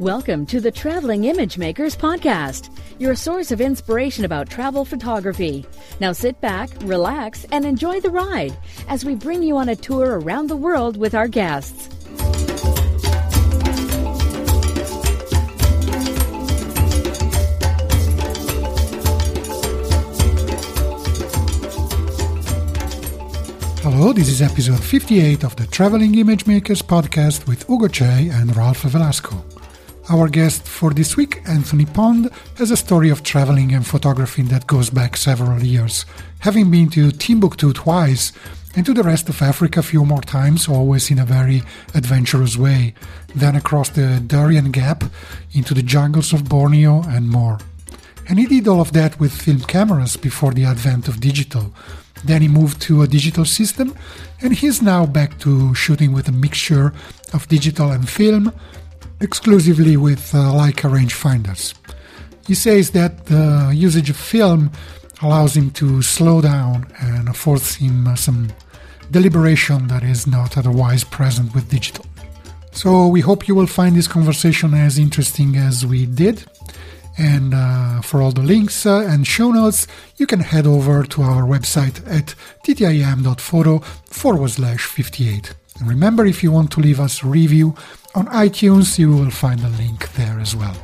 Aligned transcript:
Welcome 0.00 0.46
to 0.46 0.62
the 0.62 0.70
Traveling 0.70 1.24
Image 1.24 1.58
Makers 1.58 1.94
Podcast, 1.94 2.74
your 2.98 3.14
source 3.14 3.52
of 3.52 3.60
inspiration 3.60 4.24
about 4.24 4.48
travel 4.48 4.86
photography. 4.86 5.66
Now 6.00 6.12
sit 6.12 6.40
back, 6.40 6.70
relax, 6.84 7.44
and 7.52 7.66
enjoy 7.66 8.00
the 8.00 8.08
ride 8.08 8.56
as 8.88 9.04
we 9.04 9.14
bring 9.14 9.42
you 9.42 9.58
on 9.58 9.68
a 9.68 9.76
tour 9.76 10.18
around 10.18 10.46
the 10.46 10.56
world 10.56 10.96
with 10.96 11.14
our 11.14 11.28
guests. 11.28 11.90
Hello, 23.82 24.14
this 24.14 24.30
is 24.30 24.40
episode 24.40 24.82
58 24.82 25.44
of 25.44 25.56
the 25.56 25.66
Traveling 25.66 26.14
Image 26.14 26.46
Makers 26.46 26.80
podcast 26.80 27.46
with 27.46 27.68
Ugo 27.68 27.88
Cei 27.88 28.30
and 28.30 28.56
Ralph 28.56 28.80
Velasco. 28.84 29.44
Our 30.10 30.28
guest 30.28 30.66
for 30.66 30.90
this 30.90 31.16
week, 31.16 31.40
Anthony 31.46 31.84
Pond, 31.84 32.30
has 32.56 32.72
a 32.72 32.76
story 32.76 33.10
of 33.10 33.22
traveling 33.22 33.72
and 33.72 33.86
photography 33.86 34.42
that 34.42 34.66
goes 34.66 34.90
back 34.90 35.16
several 35.16 35.62
years, 35.62 36.04
having 36.40 36.68
been 36.68 36.90
to 36.90 37.12
Timbuktu 37.12 37.72
twice 37.72 38.32
and 38.74 38.84
to 38.86 38.92
the 38.92 39.04
rest 39.04 39.28
of 39.28 39.40
Africa 39.40 39.78
a 39.78 39.84
few 39.84 40.04
more 40.04 40.20
times, 40.20 40.68
always 40.68 41.12
in 41.12 41.20
a 41.20 41.24
very 41.24 41.62
adventurous 41.94 42.56
way, 42.56 42.92
then 43.36 43.54
across 43.54 43.90
the 43.90 44.20
Darien 44.26 44.72
Gap 44.72 45.04
into 45.52 45.74
the 45.74 45.82
jungles 45.82 46.32
of 46.32 46.48
Borneo 46.48 47.04
and 47.06 47.28
more. 47.28 47.58
And 48.28 48.40
he 48.40 48.46
did 48.46 48.66
all 48.66 48.80
of 48.80 48.92
that 48.94 49.20
with 49.20 49.30
film 49.30 49.60
cameras 49.60 50.16
before 50.16 50.52
the 50.52 50.64
advent 50.64 51.06
of 51.06 51.20
digital. 51.20 51.72
Then 52.24 52.42
he 52.42 52.48
moved 52.48 52.82
to 52.82 53.02
a 53.02 53.06
digital 53.06 53.44
system, 53.44 53.94
and 54.40 54.54
he's 54.54 54.82
now 54.82 55.06
back 55.06 55.38
to 55.38 55.72
shooting 55.76 56.12
with 56.12 56.26
a 56.26 56.32
mixture 56.32 56.92
of 57.32 57.46
digital 57.46 57.92
and 57.92 58.08
film, 58.08 58.52
exclusively 59.20 59.96
with 59.96 60.34
uh, 60.34 60.38
Leica 60.38 60.90
rangefinders. 60.90 61.74
He 62.46 62.54
says 62.54 62.90
that 62.92 63.26
the 63.26 63.72
usage 63.74 64.10
of 64.10 64.16
film 64.16 64.70
allows 65.22 65.56
him 65.56 65.70
to 65.72 66.02
slow 66.02 66.40
down 66.40 66.86
and 67.00 67.28
affords 67.28 67.76
him 67.76 68.06
uh, 68.06 68.16
some 68.16 68.48
deliberation 69.10 69.88
that 69.88 70.02
is 70.02 70.26
not 70.26 70.56
otherwise 70.56 71.04
present 71.04 71.54
with 71.54 71.68
digital. 71.68 72.06
So 72.72 73.08
we 73.08 73.20
hope 73.20 73.48
you 73.48 73.54
will 73.54 73.66
find 73.66 73.96
this 73.96 74.08
conversation 74.08 74.74
as 74.74 74.98
interesting 74.98 75.56
as 75.56 75.84
we 75.84 76.06
did. 76.06 76.44
And 77.18 77.52
uh, 77.52 78.00
for 78.00 78.22
all 78.22 78.30
the 78.30 78.42
links 78.42 78.86
uh, 78.86 79.00
and 79.00 79.26
show 79.26 79.50
notes, 79.50 79.86
you 80.16 80.26
can 80.26 80.40
head 80.40 80.66
over 80.66 81.02
to 81.02 81.22
our 81.22 81.42
website 81.42 82.00
at 82.10 82.34
ttim.photo 82.64 83.80
forward 84.06 84.50
slash 84.50 84.86
58. 84.86 85.52
And 85.80 85.88
remember, 85.88 86.24
if 86.24 86.42
you 86.42 86.52
want 86.52 86.70
to 86.72 86.80
leave 86.80 87.00
us 87.00 87.22
a 87.22 87.26
review 87.26 87.74
on 88.14 88.26
iTunes, 88.26 88.98
you 88.98 89.14
will 89.14 89.30
find 89.30 89.60
a 89.60 89.68
link 89.68 90.12
there 90.12 90.38
as 90.40 90.56
well. 90.56 90.76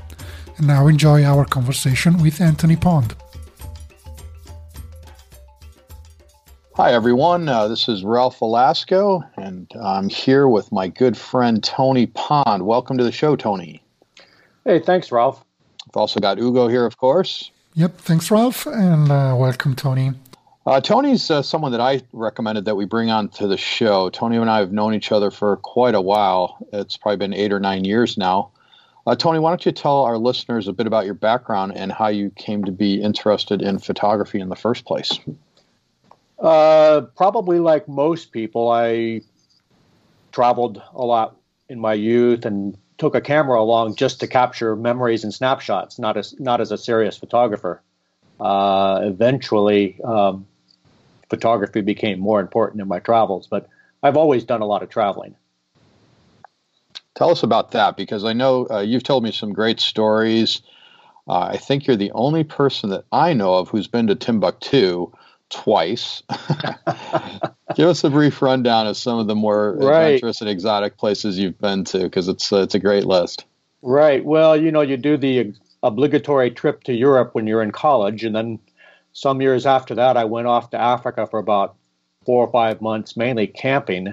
And 0.58 0.66
now 0.66 0.86
enjoy 0.86 1.24
our 1.24 1.44
conversation 1.44 2.22
with 2.22 2.40
Anthony 2.40 2.76
Pond. 2.76 3.14
Hi, 6.74 6.92
everyone. 6.92 7.48
Uh, 7.48 7.68
this 7.68 7.88
is 7.88 8.04
Ralph 8.04 8.38
Velasco, 8.38 9.22
and 9.36 9.66
I'm 9.80 10.08
here 10.08 10.46
with 10.46 10.70
my 10.70 10.88
good 10.88 11.16
friend 11.16 11.64
Tony 11.64 12.06
Pond. 12.06 12.66
Welcome 12.66 12.98
to 12.98 13.04
the 13.04 13.12
show, 13.12 13.34
Tony. 13.34 13.82
Hey, 14.64 14.78
thanks, 14.78 15.10
Ralph. 15.10 15.42
I've 15.88 15.96
also 15.96 16.20
got 16.20 16.38
Ugo 16.38 16.68
here, 16.68 16.84
of 16.84 16.98
course. 16.98 17.50
Yep, 17.74 17.98
thanks, 17.98 18.30
Ralph, 18.30 18.66
and 18.66 19.10
uh, 19.10 19.34
welcome, 19.38 19.74
Tony. 19.74 20.12
Uh, 20.66 20.80
Tony's 20.80 21.30
uh, 21.30 21.42
someone 21.42 21.70
that 21.70 21.80
I 21.80 22.02
recommended 22.12 22.64
that 22.64 22.74
we 22.74 22.86
bring 22.86 23.08
on 23.08 23.28
to 23.30 23.46
the 23.46 23.56
show. 23.56 24.10
Tony 24.10 24.36
and 24.36 24.50
I 24.50 24.58
have 24.58 24.72
known 24.72 24.94
each 24.94 25.12
other 25.12 25.30
for 25.30 25.56
quite 25.58 25.94
a 25.94 26.00
while. 26.00 26.58
It's 26.72 26.96
probably 26.96 27.18
been 27.18 27.34
eight 27.34 27.52
or 27.52 27.60
nine 27.60 27.84
years 27.84 28.18
now. 28.18 28.50
Uh, 29.06 29.14
Tony, 29.14 29.38
why 29.38 29.50
don't 29.50 29.64
you 29.64 29.70
tell 29.70 30.02
our 30.02 30.18
listeners 30.18 30.66
a 30.66 30.72
bit 30.72 30.88
about 30.88 31.04
your 31.04 31.14
background 31.14 31.74
and 31.76 31.92
how 31.92 32.08
you 32.08 32.30
came 32.30 32.64
to 32.64 32.72
be 32.72 33.00
interested 33.00 33.62
in 33.62 33.78
photography 33.78 34.40
in 34.40 34.48
the 34.48 34.56
first 34.56 34.84
place? 34.84 35.20
Uh, 36.40 37.02
probably 37.16 37.60
like 37.60 37.86
most 37.86 38.32
people, 38.32 38.68
I 38.68 39.20
traveled 40.32 40.82
a 40.92 41.04
lot 41.04 41.36
in 41.68 41.78
my 41.78 41.94
youth 41.94 42.44
and 42.44 42.76
took 42.98 43.14
a 43.14 43.20
camera 43.20 43.60
along 43.60 43.94
just 43.94 44.18
to 44.20 44.26
capture 44.26 44.74
memories 44.74 45.22
and 45.22 45.32
snapshots, 45.32 45.98
not 46.00 46.16
as 46.16 46.38
not 46.40 46.60
as 46.60 46.72
a 46.72 46.76
serious 46.76 47.16
photographer. 47.16 47.80
Uh, 48.40 49.00
eventually, 49.04 49.98
um, 50.02 50.46
photography 51.28 51.80
became 51.80 52.20
more 52.20 52.40
important 52.40 52.80
in 52.80 52.88
my 52.88 52.98
travels, 52.98 53.46
but 53.46 53.68
I've 54.02 54.16
always 54.16 54.44
done 54.44 54.60
a 54.60 54.66
lot 54.66 54.82
of 54.82 54.88
traveling. 54.88 55.34
Tell 57.14 57.30
us 57.30 57.42
about 57.42 57.72
that 57.72 57.96
because 57.96 58.24
I 58.24 58.34
know 58.34 58.66
uh, 58.70 58.80
you've 58.80 59.02
told 59.02 59.24
me 59.24 59.32
some 59.32 59.52
great 59.52 59.80
stories. 59.80 60.60
Uh, 61.26 61.50
I 61.52 61.56
think 61.56 61.86
you're 61.86 61.96
the 61.96 62.12
only 62.12 62.44
person 62.44 62.90
that 62.90 63.04
I 63.10 63.32
know 63.32 63.54
of 63.54 63.68
who's 63.68 63.88
been 63.88 64.06
to 64.08 64.14
Timbuktu 64.14 65.10
twice. 65.48 66.22
Give 67.74 67.88
us 67.88 68.04
a 68.04 68.10
brief 68.10 68.42
rundown 68.42 68.86
of 68.86 68.96
some 68.96 69.18
of 69.18 69.26
the 69.26 69.34
more 69.34 69.76
right. 69.76 70.02
adventurous 70.02 70.40
and 70.40 70.50
exotic 70.50 70.98
places 70.98 71.38
you've 71.38 71.58
been 71.58 71.84
to 71.84 72.00
because 72.00 72.28
it's 72.28 72.52
uh, 72.52 72.58
it's 72.58 72.74
a 72.74 72.78
great 72.78 73.04
list. 73.04 73.44
Right. 73.82 74.24
Well, 74.24 74.56
you 74.56 74.70
know, 74.70 74.82
you 74.82 74.96
do 74.96 75.16
the 75.16 75.54
obligatory 75.82 76.50
trip 76.50 76.84
to 76.84 76.92
Europe 76.92 77.34
when 77.34 77.46
you're 77.46 77.62
in 77.62 77.72
college, 77.72 78.24
and 78.24 78.34
then 78.34 78.58
some 79.16 79.40
years 79.40 79.64
after 79.64 79.94
that, 79.94 80.18
I 80.18 80.26
went 80.26 80.46
off 80.46 80.68
to 80.70 80.78
Africa 80.78 81.26
for 81.26 81.38
about 81.38 81.74
four 82.26 82.46
or 82.46 82.52
five 82.52 82.82
months, 82.82 83.16
mainly 83.16 83.46
camping, 83.46 84.12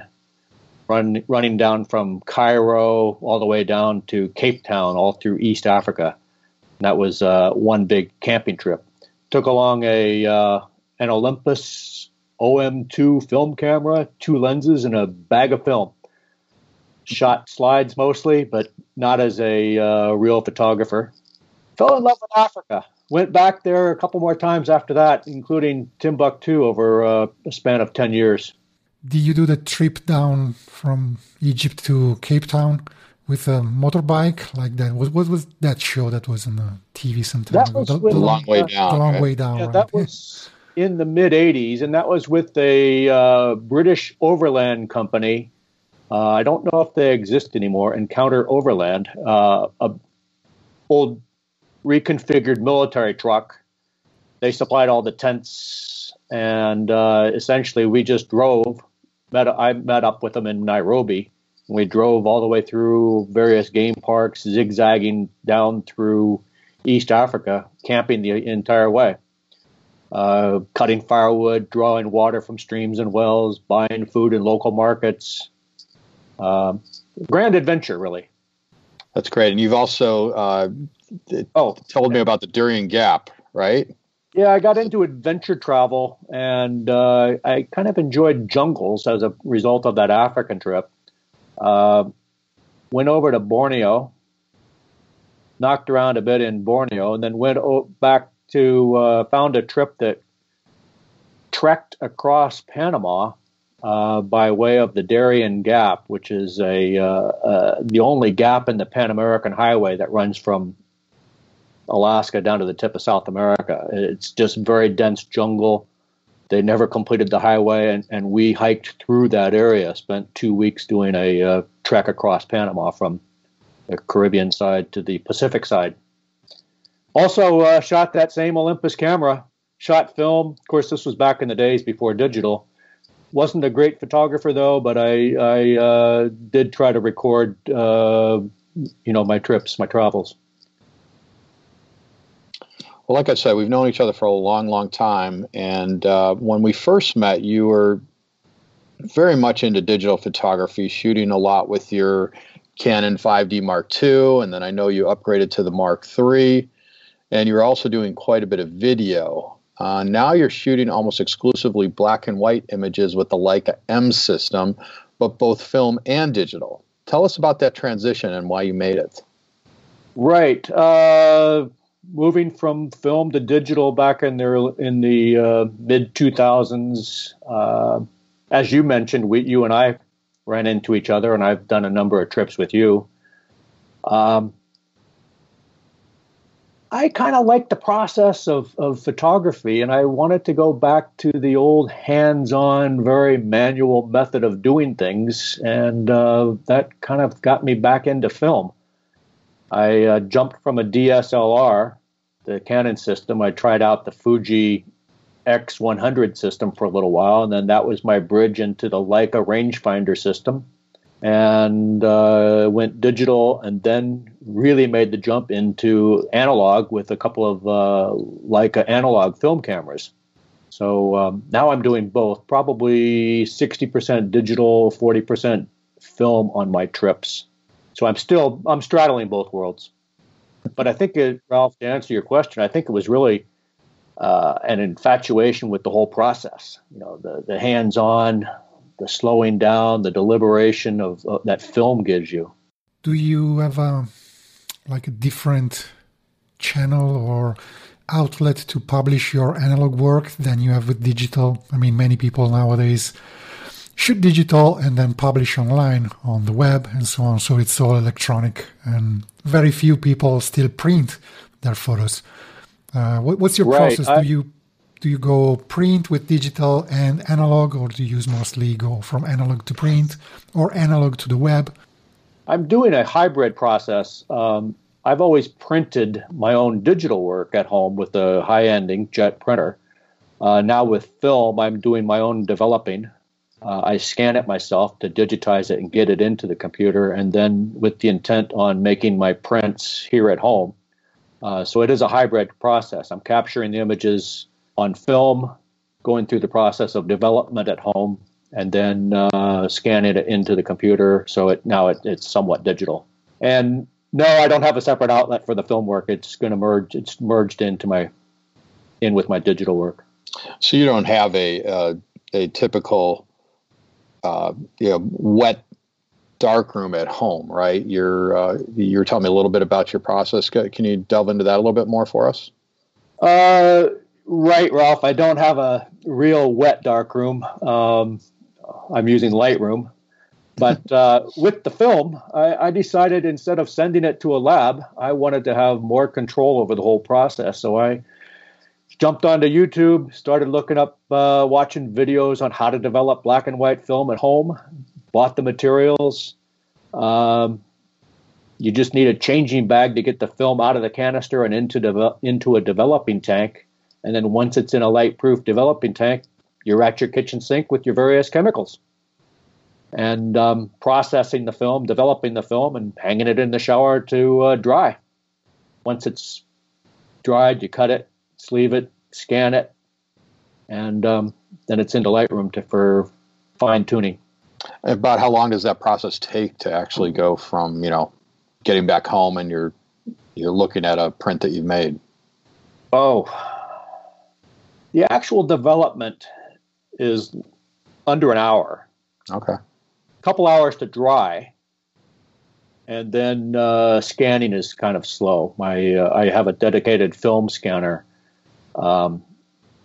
run, 0.88 1.22
running 1.28 1.58
down 1.58 1.84
from 1.84 2.22
Cairo 2.22 3.18
all 3.20 3.40
the 3.40 3.46
way 3.46 3.66
down 3.66 4.04
to 4.04 4.30
Cape 4.30 4.64
Town, 4.64 4.96
all 4.96 5.12
through 5.12 5.40
East 5.40 5.68
Africa. 5.68 6.16
And 6.80 6.86
that 6.86 6.98
was 6.98 7.22
uh, 7.22 7.52
one 7.52 7.84
big 7.84 8.18
camping 8.22 8.56
trip. 8.56 8.82
Took 9.30 9.46
along 9.46 9.84
a 9.84 10.26
uh, 10.26 10.62
an 11.00 11.10
Olympus 11.10 12.10
OM2 12.40 13.28
film 13.28 13.58
camera, 13.58 14.08
two 14.22 14.38
lenses, 14.38 14.86
and 14.86 14.96
a 14.96 15.06
bag 15.06 15.52
of 15.52 15.66
film. 15.66 15.92
Shot 17.04 17.50
slides 17.50 17.98
mostly, 17.98 18.46
but 18.46 18.70
not 18.96 19.20
as 19.20 19.42
a 19.42 19.78
uh, 19.78 20.12
real 20.14 20.40
photographer. 20.40 21.12
Fell 21.78 21.98
in 21.98 22.04
love 22.04 22.20
with 22.22 22.32
Africa. 22.38 22.86
Went 23.14 23.32
back 23.32 23.62
there 23.62 23.92
a 23.92 23.96
couple 23.96 24.20
more 24.20 24.34
times 24.34 24.72
after 24.72 24.92
that, 24.96 25.28
including 25.28 25.92
Timbuktu 26.00 26.64
over 26.64 27.06
uh, 27.06 27.28
a 27.46 27.52
span 27.52 27.80
of 27.80 27.94
10 27.94 28.12
years. 28.12 28.54
Did 29.08 29.20
you 29.20 29.36
do 29.36 29.46
the 29.46 29.56
trip 29.56 30.04
down 30.08 30.54
from 30.54 31.20
Egypt 31.40 31.84
to 31.86 32.16
Cape 32.24 32.48
Town 32.48 32.82
with 33.28 33.48
a 33.48 33.62
motorbike 33.62 34.58
like 34.58 34.78
that? 34.78 34.96
What, 34.96 35.14
what 35.14 35.28
was 35.28 35.46
that 35.62 35.80
show 35.80 36.10
that 36.10 36.28
was 36.28 36.48
on 36.48 36.56
the 36.56 36.72
TV 36.96 37.24
sometime 37.24 37.54
that 37.54 37.72
Was 37.72 37.90
the, 37.90 38.00
the, 38.00 38.18
long 38.18 38.46
way 38.48 38.64
down. 38.64 38.94
The 38.94 38.98
long 38.98 39.14
right? 39.14 39.22
way 39.22 39.36
down. 39.36 39.60
Yeah, 39.60 39.66
right? 39.66 39.74
That 39.74 39.94
was 39.94 40.50
in 40.76 40.98
the 40.98 41.06
mid 41.06 41.34
80s, 41.34 41.84
and 41.84 41.94
that 41.94 42.08
was 42.08 42.28
with 42.28 42.58
a 42.58 43.10
uh, 43.10 43.54
British 43.54 44.16
overland 44.22 44.90
company. 44.90 45.52
Uh, 46.10 46.30
I 46.30 46.42
don't 46.42 46.66
know 46.66 46.82
if 46.82 46.96
they 46.96 47.14
exist 47.14 47.56
anymore. 47.56 47.94
Encounter 47.94 48.50
Overland, 48.50 49.08
uh, 49.24 49.68
a 49.80 49.92
old 50.90 51.22
reconfigured 51.84 52.60
military 52.60 53.14
truck. 53.14 53.60
They 54.40 54.52
supplied 54.52 54.90
all 54.90 55.02
the 55.02 55.12
tents, 55.12 56.12
and 56.32 56.90
uh, 56.92 57.32
essentially 57.34 57.86
we 57.86 58.04
just 58.04 58.30
drove. 58.30 58.82
Met, 59.32 59.48
I 59.48 59.74
met 59.74 60.04
up 60.04 60.22
with 60.22 60.34
them 60.34 60.48
in 60.48 60.66
Nairobi. 60.66 61.32
We 61.70 61.86
drove 61.86 62.28
all 62.28 62.42
the 62.42 62.48
way 62.48 62.62
through 62.62 63.28
various 63.32 63.70
game 63.70 63.96
parks, 63.96 64.44
zigzagging 64.44 65.30
down 65.46 65.84
through 65.84 66.44
East 66.84 67.12
Africa, 67.12 67.68
camping 67.86 68.22
the 68.22 68.32
entire 68.32 68.92
way 68.92 69.16
uh, 70.14 70.60
cutting 70.76 71.02
firewood, 71.02 71.70
drawing 71.70 72.12
water 72.12 72.40
from 72.40 72.60
streams 72.60 73.00
and 73.00 73.12
wells, 73.12 73.60
buying 73.60 74.06
food 74.06 74.34
in 74.34 74.44
local 74.44 74.72
markets. 74.72 75.50
Uh, 76.38 76.74
grand 77.30 77.56
adventure, 77.56 77.98
really. 77.98 78.30
That's 79.16 79.30
great. 79.30 79.52
And 79.52 79.60
you've 79.60 79.74
also 79.74 80.32
uh, 80.32 80.70
oh 81.56 81.76
told 81.88 82.14
me 82.14 82.20
about 82.20 82.42
the 82.42 82.48
Darien 82.48 82.88
Gap, 82.88 83.30
right? 83.54 83.88
Yeah, 84.36 84.50
I 84.50 84.60
got 84.60 84.78
into 84.78 85.04
adventure 85.04 85.56
travel, 85.56 86.18
and 86.32 86.90
uh, 86.90 87.38
I 87.46 87.68
kind 87.74 87.88
of 87.88 87.98
enjoyed 87.98 88.50
jungles 88.50 89.06
as 89.06 89.22
a 89.22 89.34
result 89.44 89.86
of 89.86 89.96
that 89.96 90.10
African 90.10 90.60
trip. 90.60 90.90
Uh, 91.60 92.06
went 92.92 93.10
over 93.10 93.32
to 93.32 93.40
Borneo, 93.40 94.12
knocked 95.60 95.90
around 95.90 96.18
a 96.18 96.22
bit 96.22 96.42
in 96.42 96.64
Borneo, 96.64 97.14
and 97.14 97.24
then 97.24 97.38
went 97.38 97.60
o- 97.60 97.90
back 98.00 98.30
to 98.50 98.96
uh, 98.96 99.24
found 99.26 99.56
a 99.56 99.62
trip 99.62 99.98
that 100.00 100.22
trekked 101.52 101.96
across 102.02 102.62
Panama 102.62 103.34
uh, 103.84 104.22
by 104.22 104.52
way 104.52 104.78
of 104.80 104.96
the 104.96 105.04
Darien 105.04 105.62
Gap, 105.62 106.06
which 106.08 106.32
is 106.32 106.60
a 106.60 106.98
uh, 106.98 107.06
uh, 107.06 107.82
the 107.84 108.00
only 108.00 108.32
gap 108.32 108.68
in 108.68 108.78
the 108.78 108.86
Pan 108.86 109.12
American 109.12 109.52
Highway 109.52 109.98
that 109.98 110.12
runs 110.12 110.38
from 110.38 110.76
Alaska 111.90 112.42
down 112.42 112.60
to 112.60 112.66
the 112.66 112.74
tip 112.74 112.96
of 112.96 113.02
South 113.02 113.28
America. 113.28 113.88
It's 113.92 114.32
just 114.32 114.58
very 114.58 114.90
dense 114.90 115.24
jungle. 115.24 115.88
They 116.50 116.62
never 116.62 116.88
completed 116.88 117.30
the 117.30 117.40
highway, 117.40 117.94
and, 117.94 118.06
and 118.10 118.32
we 118.32 118.54
hiked 118.54 119.04
through 119.04 119.30
that 119.30 119.54
area. 119.54 119.96
Spent 119.96 120.34
two 120.36 120.54
weeks 120.54 120.86
doing 120.86 121.16
a 121.16 121.42
uh, 121.42 121.62
trek 121.84 122.08
across 122.08 122.46
Panama 122.46 122.92
from 122.92 123.20
the 123.88 123.98
Caribbean 123.98 124.52
side 124.52 124.92
to 124.92 125.02
the 125.02 125.18
Pacific 125.20 125.66
side. 125.66 125.96
Also, 127.14 127.62
uh, 127.62 127.80
shot 127.80 128.14
that 128.14 128.32
same 128.32 128.58
Olympus 128.58 128.96
camera, 128.96 129.44
shot 129.78 130.16
film. 130.16 130.56
Of 130.60 130.68
course, 130.68 130.90
this 130.90 131.06
was 131.06 131.16
back 131.16 131.42
in 131.42 131.48
the 131.48 131.56
days 131.56 131.84
before 131.84 132.14
digital. 132.14 132.68
Wasn't 133.32 133.64
a 133.64 133.70
great 133.70 134.00
photographer 134.00 134.54
though, 134.54 134.80
but 134.80 134.98
I, 134.98 135.36
I 135.36 135.78
uh, 135.78 136.30
did 136.50 136.72
try 136.72 136.92
to 136.92 137.00
record, 137.00 137.58
uh, 137.70 138.42
you 138.76 139.14
know, 139.14 139.24
my 139.24 139.40
trips, 139.40 139.80
my 139.80 139.86
travels. 139.86 140.36
Well, 143.14 143.20
like 143.20 143.30
I 143.30 143.36
said, 143.36 143.54
we've 143.54 143.70
known 143.70 143.88
each 143.90 144.00
other 144.00 144.12
for 144.12 144.26
a 144.26 144.32
long, 144.32 144.70
long 144.70 144.90
time. 144.90 145.46
And 145.54 146.04
uh, 146.04 146.34
when 146.34 146.64
we 146.64 146.74
first 146.74 147.16
met, 147.16 147.42
you 147.42 147.68
were 147.68 148.02
very 149.02 149.36
much 149.36 149.64
into 149.64 149.82
digital 149.82 150.18
photography, 150.18 150.88
shooting 150.88 151.30
a 151.30 151.38
lot 151.38 151.70
with 151.70 151.94
your 151.94 152.32
Canon 152.80 153.18
5D 153.18 153.62
Mark 153.62 153.92
II. 154.02 154.40
And 154.40 154.52
then 154.52 154.64
I 154.64 154.72
know 154.72 154.88
you 154.88 155.04
upgraded 155.04 155.52
to 155.52 155.62
the 155.62 155.70
Mark 155.70 156.08
III. 156.18 156.68
And 157.30 157.48
you're 157.48 157.62
also 157.62 157.88
doing 157.88 158.16
quite 158.16 158.42
a 158.42 158.48
bit 158.48 158.60
of 158.60 158.70
video. 158.70 159.58
Uh, 159.78 160.04
now 160.04 160.34
you're 160.34 160.50
shooting 160.50 160.90
almost 160.90 161.20
exclusively 161.20 161.86
black 161.86 162.28
and 162.28 162.40
white 162.40 162.66
images 162.74 163.16
with 163.16 163.30
the 163.30 163.38
Leica 163.38 163.76
M 163.90 164.12
system, 164.12 164.76
but 165.20 165.38
both 165.38 165.62
film 165.62 166.00
and 166.08 166.34
digital. 166.34 166.84
Tell 167.06 167.26
us 167.26 167.38
about 167.38 167.60
that 167.60 167.76
transition 167.76 168.34
and 168.34 168.50
why 168.50 168.64
you 168.64 168.74
made 168.74 168.96
it. 168.96 169.22
Right. 170.16 170.68
Uh, 170.72 171.68
moving 172.12 172.52
from 172.52 172.92
film 172.92 173.32
to 173.32 173.40
digital 173.40 173.92
back 173.92 174.24
in 174.24 174.38
there 174.38 174.56
in 174.56 175.02
the 175.02 175.38
uh, 175.38 175.66
mid 175.80 176.14
2000s. 176.16 177.34
Uh, 177.48 178.02
as 178.52 178.72
you 178.72 178.84
mentioned, 178.84 179.30
we, 179.30 179.42
you 179.42 179.64
and 179.64 179.74
I 179.74 179.98
ran 180.46 180.68
into 180.68 180.96
each 180.96 181.10
other, 181.10 181.34
and 181.34 181.44
I've 181.44 181.68
done 181.68 181.86
a 181.86 181.90
number 181.90 182.22
of 182.22 182.30
trips 182.30 182.58
with 182.58 182.74
you. 182.74 183.08
Um, 184.04 184.54
I 186.92 187.10
kind 187.10 187.36
of 187.36 187.48
like 187.48 187.70
the 187.70 187.76
process 187.76 188.48
of, 188.48 188.76
of 188.78 189.02
photography, 189.02 189.82
and 189.82 189.92
I 189.92 190.06
wanted 190.06 190.46
to 190.46 190.54
go 190.54 190.74
back 190.74 191.18
to 191.18 191.32
the 191.32 191.56
old 191.56 191.90
hands 191.90 192.54
on, 192.54 193.04
very 193.04 193.38
manual 193.38 194.06
method 194.06 194.44
of 194.44 194.62
doing 194.62 194.94
things, 194.94 195.60
and 195.64 196.10
uh, 196.12 196.54
that 196.68 197.02
kind 197.02 197.22
of 197.22 197.42
got 197.42 197.64
me 197.64 197.74
back 197.74 198.06
into 198.06 198.30
film. 198.30 198.74
I 199.74 200.04
uh, 200.04 200.20
jumped 200.20 200.62
from 200.64 200.78
a 200.78 200.84
DSLR, 200.84 201.96
the 202.46 202.60
Canon 202.60 202.98
system. 202.98 203.42
I 203.42 203.52
tried 203.52 203.82
out 203.82 204.06
the 204.06 204.12
Fuji 204.12 204.86
X100 205.48 206.38
system 206.38 206.72
for 206.72 206.86
a 206.86 206.90
little 206.90 207.12
while, 207.12 207.44
and 207.44 207.52
then 207.52 207.68
that 207.68 207.86
was 207.86 208.04
my 208.04 208.20
bridge 208.20 208.60
into 208.60 208.88
the 208.90 208.98
Leica 208.98 209.46
rangefinder 209.46 210.18
system. 210.18 210.66
And 211.22 212.04
uh, 212.04 212.70
went 212.70 213.00
digital, 213.00 213.62
and 213.62 213.82
then 213.82 214.30
really 214.46 214.88
made 214.88 215.12
the 215.12 215.18
jump 215.18 215.52
into 215.52 216.28
analog 216.34 216.92
with 216.92 217.12
a 217.12 217.18
couple 217.18 217.50
of 217.50 217.66
uh, 217.66 218.14
Leica 218.46 218.84
analog 218.90 219.38
film 219.38 219.62
cameras. 219.62 220.12
So 220.70 221.16
um, 221.16 221.44
now 221.52 221.70
I'm 221.70 221.82
doing 221.82 222.10
both, 222.10 222.46
probably 222.48 223.46
60% 223.46 224.32
digital, 224.32 224.92
40% 224.92 225.68
film 226.02 226.52
on 226.54 226.72
my 226.72 226.88
trips. 226.88 227.46
So 228.04 228.08
I'm 228.08 228.18
still 228.18 228.62
I'm 228.66 228.82
straddling 228.82 229.30
both 229.30 229.54
worlds. 229.54 229.90
But 230.76 230.88
I 230.88 230.94
think, 230.94 231.16
it, 231.16 231.40
Ralph, 231.48 231.80
to 231.80 231.86
answer 231.86 232.14
your 232.14 232.22
question, 232.22 232.62
I 232.62 232.68
think 232.68 232.90
it 232.90 232.92
was 232.92 233.08
really 233.08 233.46
uh, 234.18 234.56
an 234.68 234.82
infatuation 234.82 235.70
with 235.70 235.84
the 235.84 235.90
whole 235.90 236.08
process. 236.08 236.80
You 236.92 237.00
know, 237.00 237.18
the 237.24 237.46
the 237.48 237.58
hands-on, 237.58 238.46
the 239.00 239.08
slowing 239.08 239.58
down, 239.58 240.02
the 240.02 240.12
deliberation 240.12 241.00
of 241.00 241.26
uh, 241.26 241.40
that 241.46 241.62
film 241.62 242.04
gives 242.04 242.30
you. 242.30 242.52
Do 243.04 243.14
you 243.14 243.60
have 243.60 243.78
a 243.78 244.06
like 244.90 245.08
a 245.08 245.12
different 245.12 245.88
channel 246.60 247.16
or 247.16 247.56
outlet 248.10 248.58
to 248.68 248.82
publish 248.82 249.34
your 249.34 249.58
analog 249.58 249.96
work 249.96 250.32
than 250.32 250.60
you 250.60 250.72
have 250.72 250.90
with 250.90 251.02
digital? 251.02 251.66
I 251.72 251.78
mean, 251.78 251.96
many 251.96 252.18
people 252.18 252.50
nowadays 252.50 253.14
shoot 253.96 254.22
digital 254.22 254.78
and 254.78 254.98
then 254.98 255.14
publish 255.14 255.58
online 255.58 256.10
on 256.24 256.46
the 256.46 256.52
web 256.52 256.88
and 256.92 257.08
so 257.08 257.24
on. 257.24 257.40
So 257.40 257.58
it's 257.58 257.80
all 257.80 257.96
electronic, 257.96 258.66
and 258.84 259.26
very 259.44 259.72
few 259.72 259.98
people 259.98 260.42
still 260.42 260.70
print 260.70 261.18
their 261.62 261.76
photos. 261.76 262.24
Uh, 262.94 263.20
what, 263.20 263.40
what's 263.40 263.58
your 263.58 263.68
right. 263.68 263.80
process? 263.80 264.08
I, 264.08 264.22
do 264.22 264.28
you 264.28 264.52
do 265.02 265.10
you 265.10 265.18
go 265.18 265.58
print 265.58 266.10
with 266.10 266.28
digital 266.28 266.88
and 266.90 267.30
analog, 267.30 267.76
or 267.76 267.90
do 267.90 268.04
you 268.04 268.16
use 268.16 268.28
mostly 268.28 268.76
go 268.76 269.02
from 269.02 269.26
analog 269.26 269.66
to 269.66 269.74
print 269.74 270.16
or 270.54 270.74
analog 270.74 271.18
to 271.18 271.28
the 271.28 271.38
web? 271.38 271.76
I'm 272.48 272.68
doing 272.68 272.94
a 272.94 273.04
hybrid 273.04 273.56
process. 273.56 274.24
Um, 274.30 274.76
I've 275.06 275.20
always 275.20 275.48
printed 275.50 276.24
my 276.32 276.54
own 276.54 276.82
digital 276.82 277.24
work 277.24 277.54
at 277.54 277.66
home 277.66 277.98
with 277.98 278.16
a 278.16 278.42
high-end 278.42 278.90
inkjet 278.90 279.40
printer. 279.40 279.78
Uh, 280.40 280.62
now 280.62 280.86
with 280.86 281.06
film, 281.20 281.60
I'm 281.60 281.82
doing 281.82 282.06
my 282.06 282.20
own 282.20 282.46
developing. 282.46 283.10
Uh, 283.64 283.82
I 283.84 283.98
scan 283.98 284.36
it 284.36 284.48
myself 284.48 285.00
to 285.00 285.10
digitize 285.10 285.72
it 285.72 285.80
and 285.80 285.92
get 285.92 286.10
it 286.10 286.22
into 286.22 286.48
the 286.48 286.56
computer, 286.56 287.12
and 287.12 287.34
then 287.34 287.72
with 287.74 288.00
the 288.00 288.10
intent 288.10 288.52
on 288.54 288.84
making 288.84 289.18
my 289.18 289.34
prints 289.34 290.04
here 290.04 290.30
at 290.30 290.40
home. 290.40 290.74
Uh, 291.42 291.64
so 291.64 291.82
it 291.82 291.90
is 291.90 292.02
a 292.02 292.08
hybrid 292.08 292.50
process. 292.60 293.12
I'm 293.12 293.20
capturing 293.20 293.72
the 293.72 293.80
images 293.80 294.48
on 294.78 294.94
film, 294.94 295.52
going 296.02 296.26
through 296.26 296.40
the 296.40 296.48
process 296.48 296.96
of 296.96 297.08
development 297.08 297.68
at 297.70 297.80
home, 297.80 298.20
and 298.52 298.72
then 298.72 299.14
uh, 299.14 299.68
scanning 299.68 300.18
it 300.18 300.28
into 300.28 300.56
the 300.56 300.64
computer. 300.64 301.26
So 301.28 301.50
it 301.50 301.66
now 301.66 301.88
it, 301.88 301.98
it's 302.04 302.28
somewhat 302.28 302.64
digital. 302.64 303.08
And 303.42 303.88
no, 304.14 304.26
I 304.26 304.48
don't 304.48 304.62
have 304.62 304.78
a 304.78 304.82
separate 304.82 305.10
outlet 305.10 305.46
for 305.46 305.56
the 305.56 305.64
film 305.64 305.86
work. 305.86 306.06
It's 306.08 306.36
going 306.36 306.52
to 306.52 306.58
merge. 306.58 306.96
It's 306.96 307.20
merged 307.20 307.62
into 307.62 307.88
my 307.88 308.10
in 309.02 309.14
with 309.14 309.28
my 309.28 309.40
digital 309.40 309.76
work. 309.76 310.06
So 310.60 310.78
you 310.78 310.86
don't 310.86 311.06
have 311.06 311.36
a 311.36 311.64
uh, 311.64 311.94
a 312.34 312.48
typical 312.48 313.28
uh, 314.24 314.54
you 314.80 314.90
know 314.90 315.00
wet 315.12 315.64
dark 316.40 316.76
room 316.76 316.94
at 316.94 317.08
home, 317.08 317.50
right? 317.52 317.86
You're 317.86 318.38
uh, 318.38 318.58
you're 318.76 319.06
telling 319.06 319.24
me 319.24 319.30
a 319.30 319.34
little 319.34 319.52
bit 319.52 319.62
about 319.62 319.94
your 319.94 320.00
process. 320.00 320.50
Can 320.50 320.86
you 320.86 320.98
delve 320.98 321.30
into 321.30 321.44
that 321.44 321.56
a 321.56 321.58
little 321.58 321.74
bit 321.74 321.88
more 321.88 322.06
for 322.06 322.28
us? 322.28 322.52
Uh, 323.22 323.88
right, 324.26 324.72
Ralph. 324.74 325.04
I 325.04 325.14
don't 325.14 325.38
have 325.38 325.58
a 325.58 325.88
real 326.06 326.54
wet 326.54 326.84
dark 326.84 327.16
room. 327.16 327.44
Um, 327.62 328.20
I'm 328.94 329.08
using 329.08 329.32
Lightroom, 329.32 329.90
but 330.58 330.92
uh, 330.92 331.24
with 331.38 331.64
the 331.64 331.72
film, 331.72 332.22
I, 332.34 332.56
I, 332.56 332.72
decided 332.72 333.24
instead 333.24 333.60
of 333.60 333.70
sending 333.70 334.04
it 334.04 334.20
to 334.22 334.36
a 334.36 334.38
lab, 334.38 334.82
I 334.98 335.14
wanted 335.14 335.46
to 335.46 335.56
have 335.56 335.82
more 335.82 336.08
control 336.08 336.60
over 336.60 336.76
the 336.76 336.82
whole 336.82 337.00
process. 337.00 337.60
So 337.60 337.80
I 337.80 338.02
jumped 339.00 339.26
onto 339.26 339.48
YouTube, 339.48 340.14
started 340.14 340.50
looking 340.50 340.78
up, 340.78 341.00
uh, 341.12 341.46
watching 341.50 341.94
videos 341.94 342.42
on 342.42 342.52
how 342.52 342.70
to 342.70 342.80
develop 342.80 343.24
black 343.24 343.48
and 343.48 343.60
white 343.60 343.86
film 343.86 344.10
at 344.12 344.18
home, 344.18 344.58
bought 345.12 345.36
the 345.36 345.42
materials. 345.42 346.36
Um, 346.94 347.64
you 348.60 348.72
just 348.72 348.94
need 348.94 349.08
a 349.08 349.14
changing 349.14 349.68
bag 349.68 349.96
to 349.96 350.02
get 350.02 350.20
the 350.20 350.28
film 350.28 350.62
out 350.62 350.76
of 350.76 350.82
the 350.82 350.90
canister 350.90 351.44
and 351.44 351.54
into 351.54 351.80
de- 351.80 352.16
into 352.22 352.56
a 352.56 352.62
developing 352.62 353.20
tank. 353.20 353.68
And 354.04 354.16
then 354.16 354.32
once 354.32 354.58
it's 354.58 354.74
in 354.74 354.82
a 354.82 354.90
light-proof 354.90 355.44
developing 355.44 355.94
tank, 355.94 356.24
you're 356.66 356.84
at 356.84 357.02
your 357.02 357.10
kitchen 357.10 357.42
sink 357.42 357.72
with 357.72 357.86
your 357.86 357.96
various 357.96 358.30
chemicals 358.30 358.80
and 359.92 360.36
um, 360.38 360.72
processing 360.82 361.46
the 361.46 361.52
film, 361.52 361.86
developing 361.86 362.34
the 362.34 362.44
film, 362.44 362.76
and 362.76 362.94
hanging 362.98 363.28
it 363.28 363.40
in 363.40 363.52
the 363.52 363.60
shower 363.60 364.00
to 364.00 364.42
uh, 364.42 364.56
dry. 364.56 364.98
Once 365.84 366.08
it's 366.08 366.44
dried, 367.24 367.62
you 367.62 367.70
cut 367.70 367.92
it, 367.92 368.10
sleeve 368.44 368.74
it, 368.74 368.92
scan 369.12 369.54
it, 369.54 369.72
and 370.68 371.06
um, 371.06 371.34
then 371.68 371.80
it's 371.80 371.96
into 371.96 372.10
Lightroom 372.10 372.52
to, 372.54 372.62
for 372.64 373.10
fine 373.58 373.86
tuning. 373.86 374.20
About 374.84 375.20
how 375.20 375.30
long 375.30 375.50
does 375.50 375.64
that 375.64 375.80
process 375.80 376.20
take 376.20 376.58
to 376.60 376.72
actually 376.72 377.12
go 377.12 377.36
from 377.36 377.84
you 377.84 377.90
know 377.90 378.12
getting 378.64 378.86
back 378.86 379.08
home 379.08 379.38
and 379.38 379.50
you're 379.50 379.74
you're 380.36 380.52
looking 380.52 380.86
at 380.86 381.00
a 381.00 381.12
print 381.12 381.42
that 381.42 381.52
you've 381.52 381.66
made? 381.66 382.00
Oh, 382.92 383.26
the 384.94 385.12
actual 385.12 385.44
development 385.44 386.28
is 387.00 387.36
under 388.06 388.32
an 388.32 388.38
hour. 388.38 388.88
Okay. 389.32 389.54
A 389.54 390.22
couple 390.22 390.48
hours 390.48 390.76
to 390.78 390.86
dry, 390.86 391.54
and 392.88 393.12
then 393.12 393.56
uh, 393.56 394.02
scanning 394.02 394.54
is 394.54 394.74
kind 394.74 394.98
of 394.98 395.06
slow. 395.06 395.54
My 395.58 395.96
uh, 395.96 396.14
I 396.14 396.30
have 396.30 396.48
a 396.48 396.54
dedicated 396.54 397.16
film 397.16 397.50
scanner 397.50 398.06
um, 398.76 399.24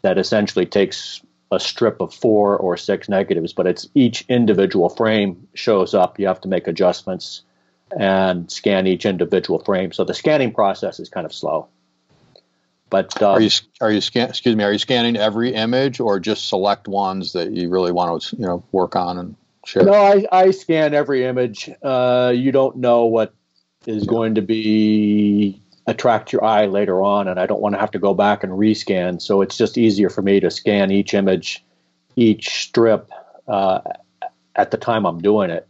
that 0.02 0.18
essentially 0.18 0.66
takes 0.66 1.20
a 1.50 1.58
strip 1.58 2.00
of 2.00 2.14
four 2.14 2.56
or 2.56 2.76
six 2.76 3.08
negatives, 3.08 3.52
but 3.52 3.66
it's 3.66 3.88
each 3.94 4.24
individual 4.28 4.88
frame 4.88 5.48
shows 5.54 5.94
up. 5.94 6.18
You 6.18 6.26
have 6.26 6.40
to 6.42 6.48
make 6.48 6.68
adjustments 6.68 7.42
and 7.98 8.50
scan 8.50 8.86
each 8.86 9.06
individual 9.06 9.58
frame. 9.60 9.92
So 9.92 10.04
the 10.04 10.14
scanning 10.14 10.52
process 10.52 11.00
is 11.00 11.08
kind 11.08 11.24
of 11.24 11.32
slow. 11.32 11.68
But 12.90 13.20
um, 13.22 13.34
are 13.34 13.40
you 13.40 13.50
are 13.80 13.90
you 13.90 14.00
scan? 14.00 14.30
Excuse 14.30 14.56
me. 14.56 14.64
Are 14.64 14.72
you 14.72 14.78
scanning 14.78 15.16
every 15.16 15.54
image 15.54 16.00
or 16.00 16.18
just 16.20 16.48
select 16.48 16.88
ones 16.88 17.32
that 17.32 17.52
you 17.52 17.68
really 17.68 17.92
want 17.92 18.22
to 18.22 18.36
you 18.36 18.46
know 18.46 18.64
work 18.72 18.96
on 18.96 19.18
and 19.18 19.36
share? 19.64 19.84
No, 19.84 19.92
I, 19.92 20.26
I 20.32 20.50
scan 20.52 20.94
every 20.94 21.24
image. 21.24 21.70
Uh, 21.82 22.32
you 22.34 22.50
don't 22.50 22.76
know 22.76 23.04
what 23.04 23.34
is 23.86 24.04
going 24.04 24.36
to 24.36 24.42
be 24.42 25.60
attract 25.88 26.32
your 26.32 26.44
eye 26.44 26.66
later 26.66 27.02
on, 27.02 27.26
and 27.28 27.40
I 27.40 27.46
don't 27.46 27.60
want 27.60 27.74
to 27.74 27.80
have 27.80 27.90
to 27.92 27.98
go 27.98 28.14
back 28.14 28.44
and 28.44 28.52
rescan. 28.52 29.20
So 29.20 29.40
it's 29.40 29.56
just 29.56 29.78
easier 29.78 30.10
for 30.10 30.22
me 30.22 30.38
to 30.38 30.50
scan 30.50 30.90
each 30.90 31.14
image, 31.14 31.64
each 32.14 32.50
strip 32.62 33.10
uh, 33.48 33.80
at 34.54 34.70
the 34.70 34.76
time 34.76 35.06
I'm 35.06 35.20
doing 35.20 35.50
it. 35.50 35.66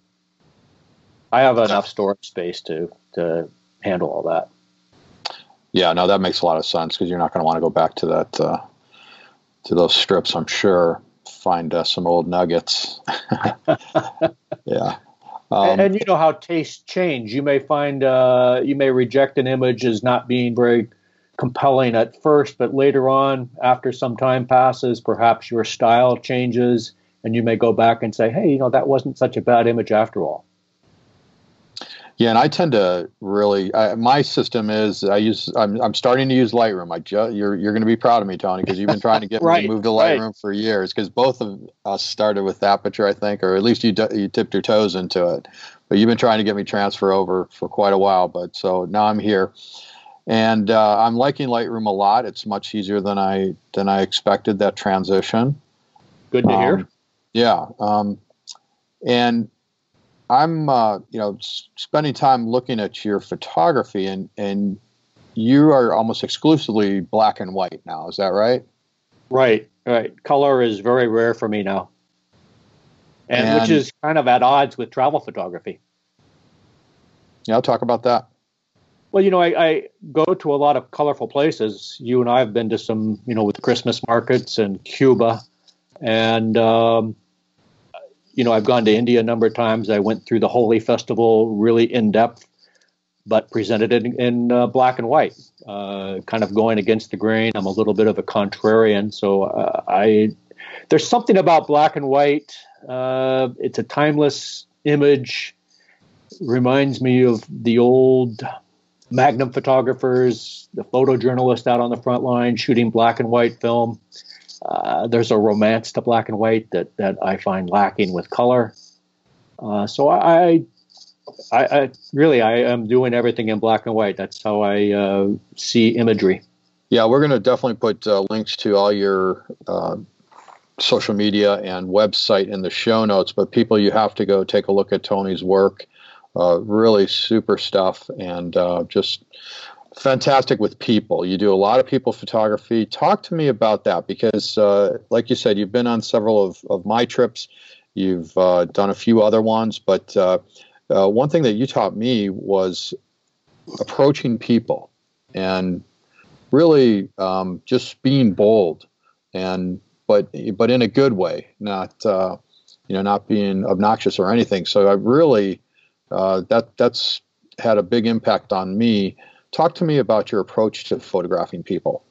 I 1.30 1.42
have 1.42 1.58
enough 1.58 1.86
storage 1.86 2.26
space 2.26 2.60
to 2.62 2.90
to 3.14 3.48
handle 3.80 4.10
all 4.10 4.22
that. 4.24 4.48
Yeah, 5.72 5.92
no, 5.92 6.06
that 6.08 6.20
makes 6.20 6.40
a 6.40 6.46
lot 6.46 6.58
of 6.58 6.66
sense 6.66 6.96
because 6.96 7.08
you're 7.08 7.18
not 7.18 7.32
going 7.32 7.42
to 7.42 7.44
want 7.44 7.56
to 7.56 7.60
go 7.60 7.70
back 7.70 7.94
to 7.96 8.06
that 8.06 8.40
uh, 8.40 8.58
to 9.64 9.74
those 9.74 9.94
strips. 9.94 10.34
I'm 10.34 10.46
sure 10.46 11.00
find 11.30 11.72
uh, 11.72 11.84
some 11.84 12.06
old 12.06 12.26
nuggets. 12.26 13.00
yeah. 14.64 14.96
Um, 15.50 15.70
and, 15.70 15.80
and, 15.80 15.94
you 15.94 16.00
know 16.06 16.16
how 16.16 16.32
tastes 16.32 16.82
change. 16.82 17.32
You 17.32 17.42
may 17.42 17.58
find 17.58 18.04
uh, 18.04 18.60
you 18.62 18.76
may 18.76 18.90
reject 18.90 19.38
an 19.38 19.46
image 19.46 19.84
as 19.84 20.02
not 20.02 20.28
being 20.28 20.54
very 20.54 20.88
compelling 21.38 21.94
at 21.94 22.20
first, 22.22 22.58
but 22.58 22.74
later 22.74 23.08
on, 23.08 23.48
after 23.62 23.92
some 23.92 24.16
time 24.16 24.46
passes, 24.46 25.00
perhaps 25.00 25.50
your 25.50 25.64
style 25.64 26.16
changes, 26.18 26.92
and 27.24 27.34
you 27.34 27.42
may 27.42 27.56
go 27.56 27.72
back 27.72 28.02
and 28.02 28.14
say, 28.14 28.30
"Hey, 28.30 28.50
you 28.50 28.58
know 28.58 28.68
that 28.68 28.88
wasn't 28.88 29.16
such 29.16 29.36
a 29.36 29.40
bad 29.40 29.66
image 29.66 29.90
after 29.90 30.22
all." 30.22 30.44
Yeah, 32.18 32.30
and 32.30 32.38
I 32.38 32.48
tend 32.48 32.72
to 32.72 33.08
really. 33.20 33.72
I, 33.72 33.94
my 33.94 34.22
system 34.22 34.70
is 34.70 35.04
I 35.04 35.18
use. 35.18 35.48
I'm, 35.54 35.80
I'm 35.80 35.94
starting 35.94 36.28
to 36.28 36.34
use 36.34 36.50
Lightroom. 36.50 36.92
I 36.92 36.98
ju- 36.98 37.30
you're 37.32 37.54
you're 37.54 37.72
going 37.72 37.82
to 37.82 37.86
be 37.86 37.94
proud 37.94 38.22
of 38.22 38.26
me, 38.26 38.36
Tony, 38.36 38.64
because 38.64 38.76
you've 38.76 38.88
been 38.88 39.00
trying 39.00 39.20
to 39.20 39.28
get 39.28 39.40
right, 39.40 39.58
me 39.62 39.68
to 39.68 39.72
move 39.74 39.82
to 39.84 39.90
Lightroom 39.90 40.26
right. 40.26 40.36
for 40.36 40.52
years. 40.52 40.92
Because 40.92 41.08
both 41.08 41.40
of 41.40 41.60
us 41.84 42.02
started 42.02 42.42
with 42.42 42.60
Aperture, 42.64 43.06
I 43.06 43.14
think, 43.14 43.44
or 43.44 43.54
at 43.54 43.62
least 43.62 43.84
you 43.84 43.94
you 44.12 44.26
tipped 44.26 44.52
your 44.52 44.62
toes 44.62 44.96
into 44.96 45.28
it. 45.34 45.46
But 45.88 45.98
you've 45.98 46.08
been 46.08 46.18
trying 46.18 46.38
to 46.38 46.44
get 46.44 46.56
me 46.56 46.64
transfer 46.64 47.12
over 47.12 47.48
for 47.52 47.68
quite 47.68 47.92
a 47.92 47.98
while. 47.98 48.26
But 48.26 48.56
so 48.56 48.84
now 48.86 49.04
I'm 49.04 49.20
here, 49.20 49.52
and 50.26 50.72
uh, 50.72 51.00
I'm 51.00 51.14
liking 51.14 51.48
Lightroom 51.48 51.86
a 51.86 51.90
lot. 51.90 52.24
It's 52.24 52.44
much 52.44 52.74
easier 52.74 53.00
than 53.00 53.16
I 53.16 53.54
than 53.74 53.88
I 53.88 54.02
expected 54.02 54.58
that 54.58 54.74
transition. 54.74 55.60
Good 56.32 56.48
to 56.48 56.52
um, 56.52 56.60
hear. 56.60 56.88
Yeah, 57.32 57.66
um, 57.78 58.18
and 59.06 59.48
I'm, 60.30 60.68
uh, 60.68 60.98
you 61.10 61.18
know, 61.18 61.38
spending 61.40 62.14
time 62.14 62.48
looking 62.48 62.80
at 62.80 63.04
your 63.04 63.20
photography, 63.20 64.06
and 64.06 64.28
and 64.36 64.78
you 65.34 65.70
are 65.70 65.92
almost 65.94 66.24
exclusively 66.24 67.00
black 67.00 67.40
and 67.40 67.54
white 67.54 67.80
now. 67.86 68.08
Is 68.08 68.16
that 68.16 68.28
right? 68.32 68.64
Right, 69.30 69.68
right. 69.86 70.22
Color 70.22 70.62
is 70.62 70.80
very 70.80 71.08
rare 71.08 71.34
for 71.34 71.48
me 71.48 71.62
now, 71.62 71.90
and, 73.28 73.48
and 73.48 73.60
which 73.60 73.70
is 73.70 73.92
kind 74.02 74.18
of 74.18 74.28
at 74.28 74.42
odds 74.42 74.76
with 74.76 74.90
travel 74.90 75.20
photography. 75.20 75.80
Yeah, 77.46 77.54
I'll 77.54 77.62
talk 77.62 77.82
about 77.82 78.02
that. 78.02 78.28
Well, 79.10 79.24
you 79.24 79.30
know, 79.30 79.40
I, 79.40 79.66
I, 79.66 79.88
go 80.12 80.24
to 80.26 80.54
a 80.54 80.56
lot 80.56 80.76
of 80.76 80.90
colorful 80.90 81.28
places. 81.28 81.96
You 81.98 82.20
and 82.20 82.28
I 82.28 82.40
have 82.40 82.52
been 82.52 82.68
to 82.68 82.76
some, 82.76 83.18
you 83.26 83.34
know, 83.34 83.42
with 83.42 83.62
Christmas 83.62 84.06
markets 84.06 84.58
and 84.58 84.84
Cuba, 84.84 85.40
and 86.02 86.58
um, 86.58 87.16
you 88.38 88.44
know, 88.44 88.52
I've 88.52 88.64
gone 88.64 88.84
to 88.84 88.94
India 88.94 89.18
a 89.18 89.24
number 89.24 89.46
of 89.46 89.54
times. 89.54 89.90
I 89.90 89.98
went 89.98 90.24
through 90.24 90.38
the 90.38 90.46
Holi 90.46 90.78
Festival 90.78 91.56
really 91.56 91.92
in 91.92 92.12
depth, 92.12 92.46
but 93.26 93.50
presented 93.50 93.92
it 93.92 94.06
in, 94.06 94.20
in 94.20 94.52
uh, 94.52 94.68
black 94.68 95.00
and 95.00 95.08
white, 95.08 95.34
uh, 95.66 96.20
kind 96.26 96.44
of 96.44 96.54
going 96.54 96.78
against 96.78 97.10
the 97.10 97.16
grain. 97.16 97.50
I'm 97.56 97.66
a 97.66 97.70
little 97.70 97.94
bit 97.94 98.06
of 98.06 98.16
a 98.16 98.22
contrarian, 98.22 99.12
so 99.12 99.42
uh, 99.42 99.82
I 99.88 100.36
there's 100.88 101.06
something 101.06 101.36
about 101.36 101.66
black 101.66 101.96
and 101.96 102.06
white. 102.06 102.56
Uh, 102.88 103.48
it's 103.58 103.80
a 103.80 103.82
timeless 103.82 104.66
image. 104.84 105.56
Reminds 106.40 107.02
me 107.02 107.24
of 107.24 107.42
the 107.50 107.80
old 107.80 108.46
Magnum 109.10 109.50
photographers, 109.50 110.68
the 110.74 110.84
photojournalist 110.84 111.66
out 111.66 111.80
on 111.80 111.90
the 111.90 111.96
front 111.96 112.22
line 112.22 112.54
shooting 112.54 112.90
black 112.90 113.18
and 113.18 113.30
white 113.30 113.60
film. 113.60 113.98
Uh, 114.62 115.06
there's 115.06 115.30
a 115.30 115.38
romance 115.38 115.92
to 115.92 116.00
black 116.00 116.28
and 116.28 116.38
white 116.38 116.70
that, 116.72 116.96
that 116.96 117.16
I 117.22 117.36
find 117.36 117.70
lacking 117.70 118.12
with 118.12 118.30
color. 118.30 118.74
Uh, 119.58 119.86
so 119.86 120.08
I, 120.08 120.62
I, 121.52 121.64
I, 121.64 121.90
really 122.12 122.40
I 122.40 122.58
am 122.58 122.88
doing 122.88 123.14
everything 123.14 123.48
in 123.48 123.58
black 123.58 123.86
and 123.86 123.94
white. 123.94 124.16
That's 124.16 124.42
how 124.42 124.62
I 124.62 124.90
uh, 124.92 125.28
see 125.56 125.90
imagery. 125.90 126.42
Yeah, 126.90 127.04
we're 127.06 127.20
going 127.20 127.30
to 127.30 127.40
definitely 127.40 127.74
put 127.74 128.06
uh, 128.06 128.24
links 128.30 128.56
to 128.56 128.76
all 128.76 128.92
your 128.92 129.44
uh, 129.66 129.96
social 130.80 131.14
media 131.14 131.54
and 131.56 131.88
website 131.88 132.48
in 132.48 132.62
the 132.62 132.70
show 132.70 133.04
notes. 133.04 133.30
But 133.32 133.52
people, 133.52 133.78
you 133.78 133.90
have 133.90 134.14
to 134.16 134.26
go 134.26 134.42
take 134.42 134.68
a 134.68 134.72
look 134.72 134.92
at 134.92 135.02
Tony's 135.02 135.44
work. 135.44 135.86
really 136.34 137.06
super 137.06 137.58
stuff, 137.58 138.08
and 138.18 138.56
just 138.88 139.22
fantastic 139.96 140.60
with 140.60 140.78
people. 140.78 141.24
You 141.24 141.38
do 141.38 141.52
a 141.52 141.56
lot 141.56 141.80
of 141.80 141.86
people 141.86 142.12
photography. 142.12 142.86
Talk 142.86 143.22
to 143.24 143.34
me 143.34 143.48
about 143.48 143.84
that 143.84 144.06
because, 144.06 144.58
uh, 144.58 144.98
like 145.10 145.30
you 145.30 145.36
said, 145.36 145.58
you've 145.58 145.72
been 145.72 145.86
on 145.86 146.02
several 146.02 146.44
of, 146.44 146.58
of 146.70 146.84
my 146.84 147.04
trips. 147.04 147.48
You've 147.94 148.36
uh, 148.36 148.66
done 148.66 148.90
a 148.90 148.94
few 148.94 149.22
other 149.22 149.42
ones, 149.42 149.78
but 149.78 150.16
uh, 150.16 150.38
uh 150.90 151.08
one 151.08 151.28
thing 151.28 151.42
that 151.42 151.52
you 151.52 151.66
taught 151.66 151.96
me 151.96 152.30
was 152.30 152.94
approaching 153.80 154.38
people 154.38 154.90
and 155.34 155.82
really 156.50 157.08
um, 157.18 157.60
just 157.66 158.00
being 158.02 158.32
bold 158.32 158.86
and 159.34 159.80
but 160.06 160.28
but 160.56 160.70
in 160.70 160.82
a 160.82 160.88
good 160.88 161.12
way, 161.12 161.46
not 161.60 162.04
uh, 162.04 162.36
you 162.88 162.94
know 162.94 163.02
not 163.02 163.28
being 163.28 163.64
obnoxious 163.66 164.18
or 164.18 164.32
anything. 164.32 164.66
So 164.66 164.88
I 164.88 164.94
really 164.94 165.60
uh, 166.10 166.42
that 166.48 166.76
that's 166.76 167.20
had 167.58 167.78
a 167.78 167.82
big 167.82 168.06
impact 168.06 168.52
on 168.52 168.78
me 168.78 169.16
Talk 169.52 169.74
to 169.76 169.84
me 169.84 169.98
about 169.98 170.30
your 170.30 170.40
approach 170.40 170.84
to 170.84 171.00
photographing 171.00 171.62
people. 171.62 172.04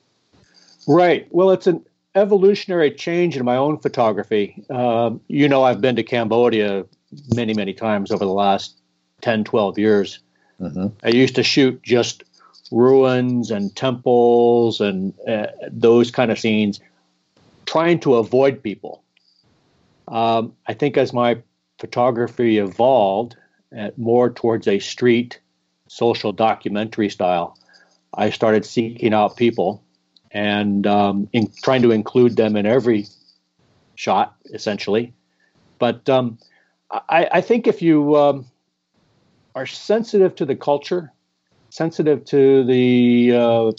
Right. 0.88 1.28
Well, 1.32 1.52
it's 1.52 1.68
an 1.68 1.86
evolutionary 2.16 2.92
change 2.92 3.38
in 3.38 3.46
my 3.46 3.58
own 3.58 3.78
photography. 3.78 4.64
Um, 4.70 5.22
you 5.28 5.48
know, 5.48 5.64
I've 5.64 5.82
been 5.82 5.96
to 5.98 6.04
Cambodia 6.04 6.86
many, 7.36 7.54
many 7.54 7.74
times 7.74 8.12
over 8.12 8.26
the 8.26 8.32
last 8.32 8.78
10, 9.22 9.44
12 9.44 9.78
years. 9.78 10.20
Mm-hmm. 10.60 10.88
I 11.04 11.10
used 11.10 11.36
to 11.36 11.44
shoot 11.44 11.82
just 11.84 12.24
ruins 12.72 13.52
and 13.52 13.76
temples 13.76 14.82
and 14.82 15.14
uh, 15.28 15.48
those 15.70 16.12
kind 16.12 16.32
of 16.32 16.40
scenes, 16.40 16.80
trying 17.66 18.00
to 18.02 18.16
avoid 18.16 18.64
people. 18.64 19.04
Um, 20.08 20.54
I 20.66 20.74
think 20.74 20.98
as 20.98 21.14
my 21.14 21.42
photography 21.80 22.58
evolved 22.58 23.36
uh, 23.78 23.92
more 23.98 24.30
towards 24.30 24.68
a 24.68 24.80
street 24.80 25.40
social 25.88 26.32
documentary 26.32 27.10
style, 27.10 27.58
I 28.14 28.30
started 28.30 28.66
seeking 28.66 29.14
out 29.14 29.36
people 29.36 29.84
and 30.32 30.86
um, 30.88 31.30
in, 31.34 31.52
trying 31.64 31.82
to 31.84 31.92
include 31.92 32.36
them 32.36 32.56
in 32.56 32.66
every 32.66 33.08
shot, 33.96 34.36
essentially. 34.54 35.14
But 35.80 36.08
um, 36.10 36.38
I, 36.92 37.28
I, 37.32 37.42
think 37.42 37.68
if 37.68 37.82
you 37.82 38.16
um, 38.16 38.46
are 39.56 39.66
sensitive 39.66 40.36
to 40.36 40.46
the 40.46 40.56
culture, 40.56 41.12
sensitive 41.70 42.26
to 42.26 42.64
the 42.64 43.34
uh, 43.34 43.72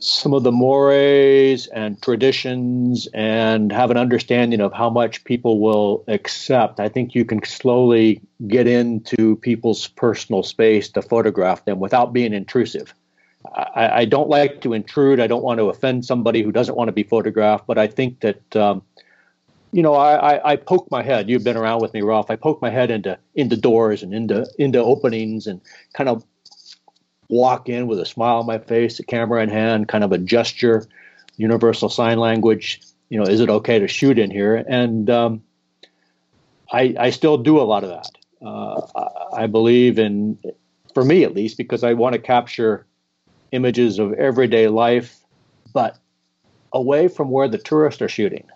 some 0.00 0.32
of 0.32 0.42
the 0.42 0.52
mores 0.52 1.66
and 1.68 2.00
traditions 2.00 3.06
and 3.12 3.70
have 3.70 3.90
an 3.90 3.98
understanding 3.98 4.60
of 4.60 4.72
how 4.72 4.88
much 4.88 5.22
people 5.24 5.60
will 5.60 6.02
accept, 6.08 6.80
I 6.80 6.88
think 6.88 7.14
you 7.14 7.24
can 7.24 7.44
slowly 7.44 8.20
get 8.48 8.66
into 8.66 9.36
people's 9.36 9.88
personal 9.88 10.42
space 10.42 10.88
to 10.90 11.02
photograph 11.02 11.66
them 11.66 11.80
without 11.80 12.12
being 12.14 12.32
intrusive. 12.32 12.94
I, 13.54 14.00
I 14.00 14.04
don't 14.06 14.28
like 14.28 14.62
to 14.62 14.72
intrude. 14.72 15.20
I 15.20 15.26
don't 15.26 15.42
want 15.42 15.58
to 15.58 15.68
offend 15.68 16.04
somebody 16.04 16.42
who 16.42 16.50
doesn't 16.50 16.76
want 16.76 16.88
to 16.88 16.92
be 16.92 17.02
photographed, 17.02 17.66
but 17.66 17.78
I 17.78 17.86
think 17.86 18.20
that. 18.20 18.56
Um, 18.56 18.82
you 19.72 19.84
know, 19.84 19.94
I, 19.94 20.32
I, 20.32 20.50
I, 20.50 20.56
poke 20.56 20.90
my 20.90 21.00
head. 21.00 21.30
You've 21.30 21.44
been 21.44 21.56
around 21.56 21.80
with 21.80 21.94
me, 21.94 22.02
Ralph. 22.02 22.28
I 22.28 22.34
poke 22.34 22.60
my 22.60 22.70
head 22.70 22.90
into 22.90 23.16
into 23.36 23.56
doors 23.56 24.02
and 24.02 24.12
into 24.12 24.44
into 24.58 24.80
openings 24.80 25.46
and 25.46 25.60
kind 25.92 26.08
of 26.08 26.24
walk 27.30 27.68
in 27.68 27.86
with 27.86 28.00
a 28.00 28.06
smile 28.06 28.38
on 28.38 28.46
my 28.46 28.58
face, 28.58 28.98
a 28.98 29.04
camera 29.04 29.42
in 29.42 29.48
hand, 29.48 29.88
kind 29.88 30.04
of 30.04 30.12
a 30.12 30.18
gesture, 30.18 30.86
universal 31.36 31.88
sign 31.88 32.18
language. 32.18 32.80
You 33.08 33.18
know, 33.18 33.24
is 33.24 33.40
it 33.40 33.48
okay 33.48 33.78
to 33.78 33.88
shoot 33.88 34.18
in 34.18 34.30
here? 34.30 34.56
And 34.56 35.08
um, 35.08 35.42
I, 36.70 36.94
I 36.98 37.10
still 37.10 37.38
do 37.38 37.60
a 37.60 37.62
lot 37.62 37.84
of 37.84 37.90
that. 37.90 38.10
Uh, 38.44 39.08
I 39.32 39.46
believe 39.46 39.98
in, 39.98 40.38
for 40.94 41.04
me 41.04 41.24
at 41.24 41.34
least, 41.34 41.56
because 41.56 41.84
I 41.84 41.94
want 41.94 42.14
to 42.14 42.18
capture 42.18 42.86
images 43.52 43.98
of 43.98 44.12
everyday 44.14 44.68
life, 44.68 45.20
but 45.72 45.98
away 46.72 47.08
from 47.08 47.30
where 47.30 47.48
the 47.48 47.58
tourists 47.58 48.00
are 48.02 48.08
shooting. 48.08 48.46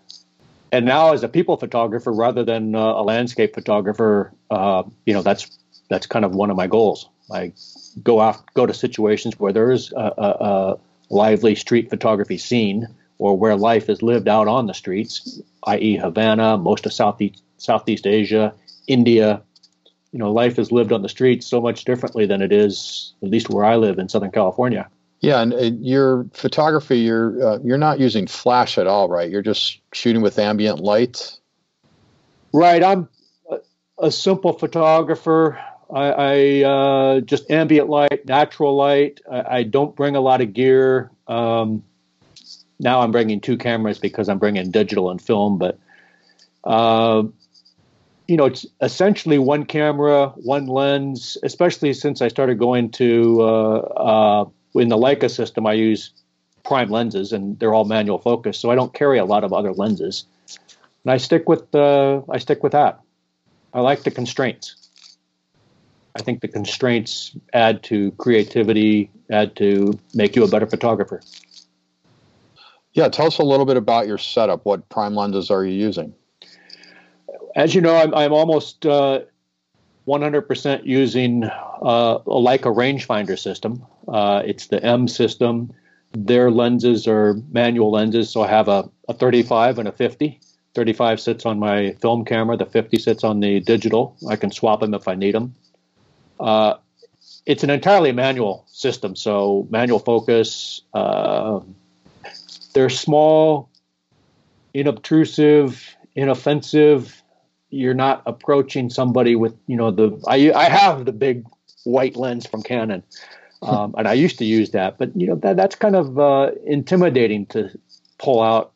And 0.73 0.87
now, 0.87 1.13
as 1.13 1.23
a 1.23 1.29
people 1.29 1.57
photographer 1.57 2.13
rather 2.13 2.43
than 2.43 2.75
uh, 2.75 2.81
a 2.81 3.03
landscape 3.03 3.55
photographer, 3.55 4.33
uh, 4.51 4.83
you 5.07 5.15
know 5.15 5.23
that's 5.23 5.57
that's 5.89 6.07
kind 6.07 6.25
of 6.25 6.35
one 6.35 6.51
of 6.51 6.57
my 6.57 6.67
goals. 6.67 7.09
I 7.33 7.53
go 8.03 8.19
off 8.19 8.43
go 8.55 8.67
to 8.67 8.75
situations 8.75 9.39
where 9.39 9.53
there 9.53 9.71
is 9.71 9.93
a, 9.93 10.13
a, 10.19 10.29
a 10.41 10.79
lively 11.11 11.55
street 11.55 11.91
photography 11.91 12.39
scene 12.39 12.89
or 13.19 13.37
where 13.37 13.57
life 13.57 13.89
is 13.89 14.03
lived 14.03 14.29
out 14.29 14.49
on 14.49 14.67
the 14.67 14.75
streets, 14.75 15.41
i.e., 15.67 15.97
Havana, 15.97 16.59
most 16.59 16.87
of 16.87 16.93
Southeast 16.93 17.43
Southeast 17.59 18.07
Asia, 18.07 18.53
India, 18.87 19.43
you 20.13 20.19
know 20.19 20.33
life 20.33 20.59
is 20.59 20.71
lived 20.71 20.93
on 20.93 21.03
the 21.03 21.09
streets 21.09 21.47
so 21.47 21.61
much 21.61 21.85
differently 21.85 22.27
than 22.27 22.43
it 22.43 22.53
is 22.53 23.15
at 23.23 23.31
least 23.31 23.51
where 23.51 23.65
I 23.65 23.77
live 23.77 23.99
in 23.99 24.09
Southern 24.09 24.31
California. 24.31 24.89
Yeah, 25.21 25.41
and 25.41 25.55
uh, 25.55 25.71
your 25.81 26.27
photography, 26.35 26.99
you're 26.99 27.43
uh, 27.43 27.59
you're 27.65 27.79
not 27.79 27.99
using 27.99 28.27
flash 28.27 28.77
at 28.77 28.87
all, 28.87 29.09
right? 29.09 29.31
You're 29.31 29.43
just 29.43 29.81
shooting 29.93 30.21
with 30.21 30.39
ambient 30.39 30.81
light. 30.81 31.39
Right. 32.53 32.85
I'm 32.85 33.09
a, 33.51 33.59
a 33.99 34.13
simple 34.13 34.53
photographer. 34.53 35.59
I, 35.93 36.11
I 36.11 36.63
uh, 36.63 37.21
just 37.21 37.51
ambient 37.51 37.89
light, 37.89 38.27
natural 38.27 38.77
light. 38.77 39.21
I, 39.31 39.59
I, 39.59 39.63
don't 39.63 39.95
bring 39.95 40.17
a 40.17 40.21
lot 40.21 40.41
of 40.41 40.53
gear. 40.53 41.11
Um, 41.29 41.85
now 42.81 43.01
I'm 43.01 43.13
bringing 43.13 43.41
two 43.41 43.57
cameras 43.57 43.99
because 43.99 44.29
I'm 44.29 44.39
bringing 44.39 44.71
digital 44.71 45.11
and 45.11 45.21
film, 45.21 45.59
but 45.59 45.79
uh, 46.65 47.25
you 48.27 48.37
know, 48.37 48.47
it's 48.47 48.67
essentially 48.81 49.39
one 49.39 49.65
camera, 49.65 50.29
one 50.37 50.67
lens. 50.67 51.37
Especially 51.43 51.93
since 51.93 52.23
I 52.23 52.29
started 52.29 52.59
going 52.59 52.91
to 52.93 53.43
uh, 53.43 53.77
uh, 53.79 54.45
in 54.75 54.89
the 54.89 54.97
Leica 54.97 55.31
system, 55.31 55.67
I 55.67 55.75
use 55.75 56.11
prime 56.65 56.89
lenses, 56.89 57.33
and 57.33 57.59
they're 57.59 57.75
all 57.75 57.85
manual 57.85 58.19
focus, 58.19 58.59
so 58.59 58.71
I 58.71 58.75
don't 58.75 58.95
carry 58.95 59.19
a 59.19 59.25
lot 59.25 59.45
of 59.45 59.53
other 59.53 59.73
lenses. 59.73 60.25
And 61.05 61.13
I 61.13 61.19
stick 61.19 61.49
with 61.49 61.71
the 61.71 62.25
I 62.29 62.39
stick 62.39 62.63
with 62.63 62.73
that. 62.73 63.01
I 63.75 63.81
like 63.81 64.05
the 64.05 64.11
constraints. 64.11 64.84
I 66.17 66.23
think 66.23 66.41
the 66.41 66.49
constraints 66.49 67.37
add 67.53 67.83
to 67.85 68.13
creativity, 68.13 69.11
add 69.31 69.57
to 69.57 69.99
make 70.15 70.37
you 70.37 70.45
a 70.45 70.49
better 70.49 70.67
photographer. 70.67 71.21
Yeah, 72.93 73.09
tell 73.09 73.27
us 73.27 73.39
a 73.39 73.43
little 73.43 73.67
bit 73.67 73.77
about 73.77 74.07
your 74.07 74.19
setup. 74.19 74.65
What 74.65 74.89
prime 74.89 75.17
lenses 75.17 75.51
are 75.51 75.65
you 75.65 75.73
using? 75.73 76.15
As 77.57 77.75
you 77.75 77.81
know, 77.81 77.97
I'm, 77.97 78.15
I'm 78.15 78.33
almost 78.33 78.87
uh, 78.87 79.21
100% 80.07 80.85
using 80.85 81.45
uh, 81.45 81.49
a 81.83 82.41
Leica 82.41 82.73
rangefinder 82.73 83.39
system. 83.39 83.85
Uh, 84.07 84.43
it's 84.45 84.69
the 84.69 84.83
M 84.85 85.09
system. 85.09 85.73
Their 86.13 86.53
lenses 86.53 87.09
are 87.09 87.35
manual 87.51 87.91
lenses, 87.91 88.31
so 88.31 88.43
I 88.43 88.49
have 88.49 88.69
a, 88.69 88.89
a 89.09 89.15
35 89.15 89.81
and 89.81 89.89
a 89.89 89.93
50. 89.93 90.41
35 90.75 91.21
sits 91.21 91.47
on 91.47 91.59
my 91.59 91.93
film 92.01 92.25
camera, 92.25 92.57
the 92.57 92.67
50 92.67 92.99
sits 92.99 93.25
on 93.25 93.41
the 93.41 93.61
digital. 93.61 94.17
I 94.29 94.37
can 94.37 94.53
swap 94.53 94.81
them 94.81 94.95
if 94.95 95.09
I 95.09 95.15
need 95.15 95.35
them. 95.35 95.55
Uh, 96.45 96.77
it's 97.47 97.65
an 97.65 97.71
entirely 97.71 98.13
manual 98.13 98.65
system, 98.69 99.17
so 99.17 99.67
manual 99.71 99.99
focus. 99.99 100.83
Uh, 100.93 101.61
they're 102.75 102.91
small, 102.91 103.71
inobtrusive, 104.75 105.83
inoffensive. 106.15 107.23
You're 107.71 107.95
not 107.95 108.23
approaching 108.27 108.91
somebody 108.91 109.37
with, 109.37 109.57
you 109.67 109.77
know, 109.77 109.91
the. 109.91 110.23
I 110.29 110.53
I 110.53 110.69
have 110.69 111.07
the 111.07 111.13
big 111.13 111.47
white 111.85 112.15
lens 112.15 112.47
from 112.47 112.63
Canon, 112.63 113.03
um, 113.63 113.95
and 113.97 114.07
I 114.07 114.13
used 114.13 114.37
to 114.39 114.45
use 114.45 114.71
that, 114.73 114.99
but 114.99 115.17
you 115.17 115.27
know 115.27 115.37
that 115.37 115.57
that's 115.57 115.77
kind 115.77 115.97
of 115.97 116.19
uh, 116.19 116.51
intimidating 116.67 117.47
to 117.47 117.71
pull 118.19 118.43
out 118.43 118.73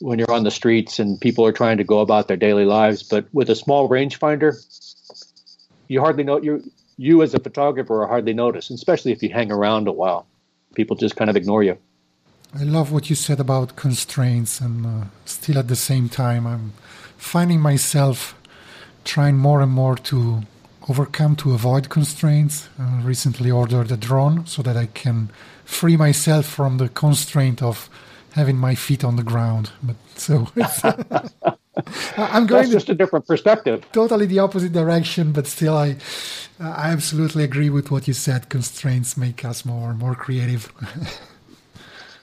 when 0.00 0.18
you're 0.18 0.30
on 0.30 0.44
the 0.44 0.50
streets 0.50 0.98
and 0.98 1.18
people 1.18 1.46
are 1.46 1.52
trying 1.52 1.78
to 1.78 1.84
go 1.84 2.00
about 2.00 2.28
their 2.28 2.36
daily 2.36 2.66
lives. 2.66 3.02
But 3.02 3.26
with 3.32 3.48
a 3.48 3.54
small 3.54 3.88
rangefinder, 3.88 4.54
you 5.88 6.00
hardly 6.00 6.24
know 6.24 6.40
you 6.40 6.62
you 6.96 7.22
as 7.22 7.34
a 7.34 7.40
photographer 7.40 8.02
are 8.02 8.06
hardly 8.06 8.34
noticed, 8.34 8.70
especially 8.70 9.12
if 9.12 9.22
you 9.22 9.28
hang 9.28 9.50
around 9.50 9.88
a 9.88 9.92
while. 9.92 10.26
People 10.74 10.96
just 10.96 11.16
kind 11.16 11.30
of 11.30 11.36
ignore 11.36 11.62
you. 11.62 11.76
I 12.54 12.62
love 12.62 12.92
what 12.92 13.10
you 13.10 13.16
said 13.16 13.40
about 13.40 13.76
constraints, 13.76 14.60
and 14.60 14.86
uh, 14.86 15.04
still 15.24 15.58
at 15.58 15.68
the 15.68 15.76
same 15.76 16.08
time, 16.08 16.46
I'm 16.46 16.72
finding 17.16 17.60
myself 17.60 18.36
trying 19.04 19.36
more 19.36 19.60
and 19.60 19.72
more 19.72 19.96
to 19.96 20.42
overcome 20.88 21.34
to 21.36 21.52
avoid 21.52 21.88
constraints. 21.88 22.68
I 22.78 23.02
recently 23.02 23.50
ordered 23.50 23.90
a 23.90 23.96
drone 23.96 24.46
so 24.46 24.62
that 24.62 24.76
I 24.76 24.86
can 24.86 25.30
free 25.64 25.96
myself 25.96 26.46
from 26.46 26.78
the 26.78 26.88
constraint 26.88 27.62
of 27.62 27.88
having 28.32 28.56
my 28.56 28.74
feet 28.74 29.02
on 29.02 29.16
the 29.16 29.22
ground. 29.22 29.72
But 29.82 29.96
so 30.14 30.48
I'm 32.16 32.46
going 32.46 32.62
That's 32.62 32.72
just 32.72 32.88
a 32.88 32.94
different 32.94 33.26
perspective. 33.26 33.84
Totally 33.92 34.26
the 34.26 34.38
opposite 34.38 34.72
direction, 34.72 35.32
but 35.32 35.46
still, 35.46 35.76
I 35.76 35.96
I 36.60 36.90
absolutely 36.90 37.44
agree 37.44 37.70
with 37.70 37.90
what 37.90 38.06
you 38.06 38.14
said. 38.14 38.48
Constraints 38.48 39.16
make 39.16 39.44
us 39.44 39.64
more 39.64 39.94
more 39.94 40.14
creative. 40.14 40.72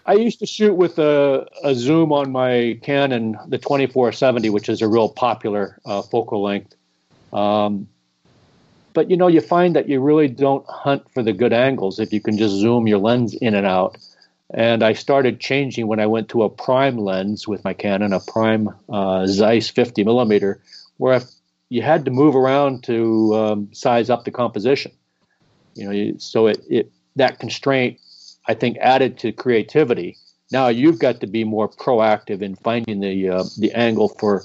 I 0.05 0.13
used 0.13 0.39
to 0.39 0.45
shoot 0.45 0.73
with 0.73 0.97
a, 0.97 1.47
a 1.63 1.75
zoom 1.75 2.11
on 2.11 2.31
my 2.31 2.79
Canon, 2.81 3.37
the 3.47 3.59
2470, 3.59 4.49
which 4.49 4.67
is 4.67 4.81
a 4.81 4.87
real 4.87 5.09
popular 5.09 5.79
uh, 5.85 6.01
focal 6.01 6.41
length. 6.41 6.75
Um, 7.31 7.87
but 8.93 9.09
you 9.09 9.17
know, 9.17 9.27
you 9.27 9.41
find 9.41 9.75
that 9.75 9.87
you 9.87 9.99
really 10.01 10.27
don't 10.27 10.65
hunt 10.67 11.03
for 11.13 11.23
the 11.23 11.33
good 11.33 11.53
angles 11.53 11.99
if 11.99 12.11
you 12.11 12.19
can 12.19 12.37
just 12.37 12.55
zoom 12.55 12.87
your 12.87 12.97
lens 12.97 13.33
in 13.35 13.55
and 13.55 13.65
out. 13.65 13.97
And 14.53 14.83
I 14.83 14.93
started 14.93 15.39
changing 15.39 15.87
when 15.87 15.99
I 15.99 16.07
went 16.07 16.29
to 16.29 16.43
a 16.43 16.49
prime 16.49 16.97
lens 16.97 17.47
with 17.47 17.63
my 17.63 17.73
Canon, 17.73 18.13
a 18.13 18.19
prime 18.19 18.69
uh, 18.89 19.25
Zeiss 19.25 19.69
50 19.69 20.03
millimeter, 20.03 20.61
where 20.97 21.15
if 21.15 21.23
you 21.69 21.81
had 21.81 22.03
to 22.03 22.11
move 22.11 22.35
around 22.35 22.83
to 22.83 23.33
um, 23.33 23.69
size 23.71 24.09
up 24.09 24.25
the 24.25 24.31
composition. 24.31 24.91
You 25.73 25.89
know, 25.89 26.13
so 26.17 26.47
it, 26.47 26.61
it 26.69 26.91
that 27.15 27.39
constraint 27.39 27.97
I 28.47 28.53
think 28.53 28.77
added 28.79 29.17
to 29.19 29.31
creativity. 29.31 30.17
Now 30.51 30.67
you've 30.67 30.99
got 30.99 31.21
to 31.21 31.27
be 31.27 31.45
more 31.45 31.69
proactive 31.69 32.41
in 32.41 32.55
finding 32.57 32.99
the 32.99 33.29
uh, 33.29 33.43
the 33.57 33.71
angle 33.71 34.09
for 34.09 34.43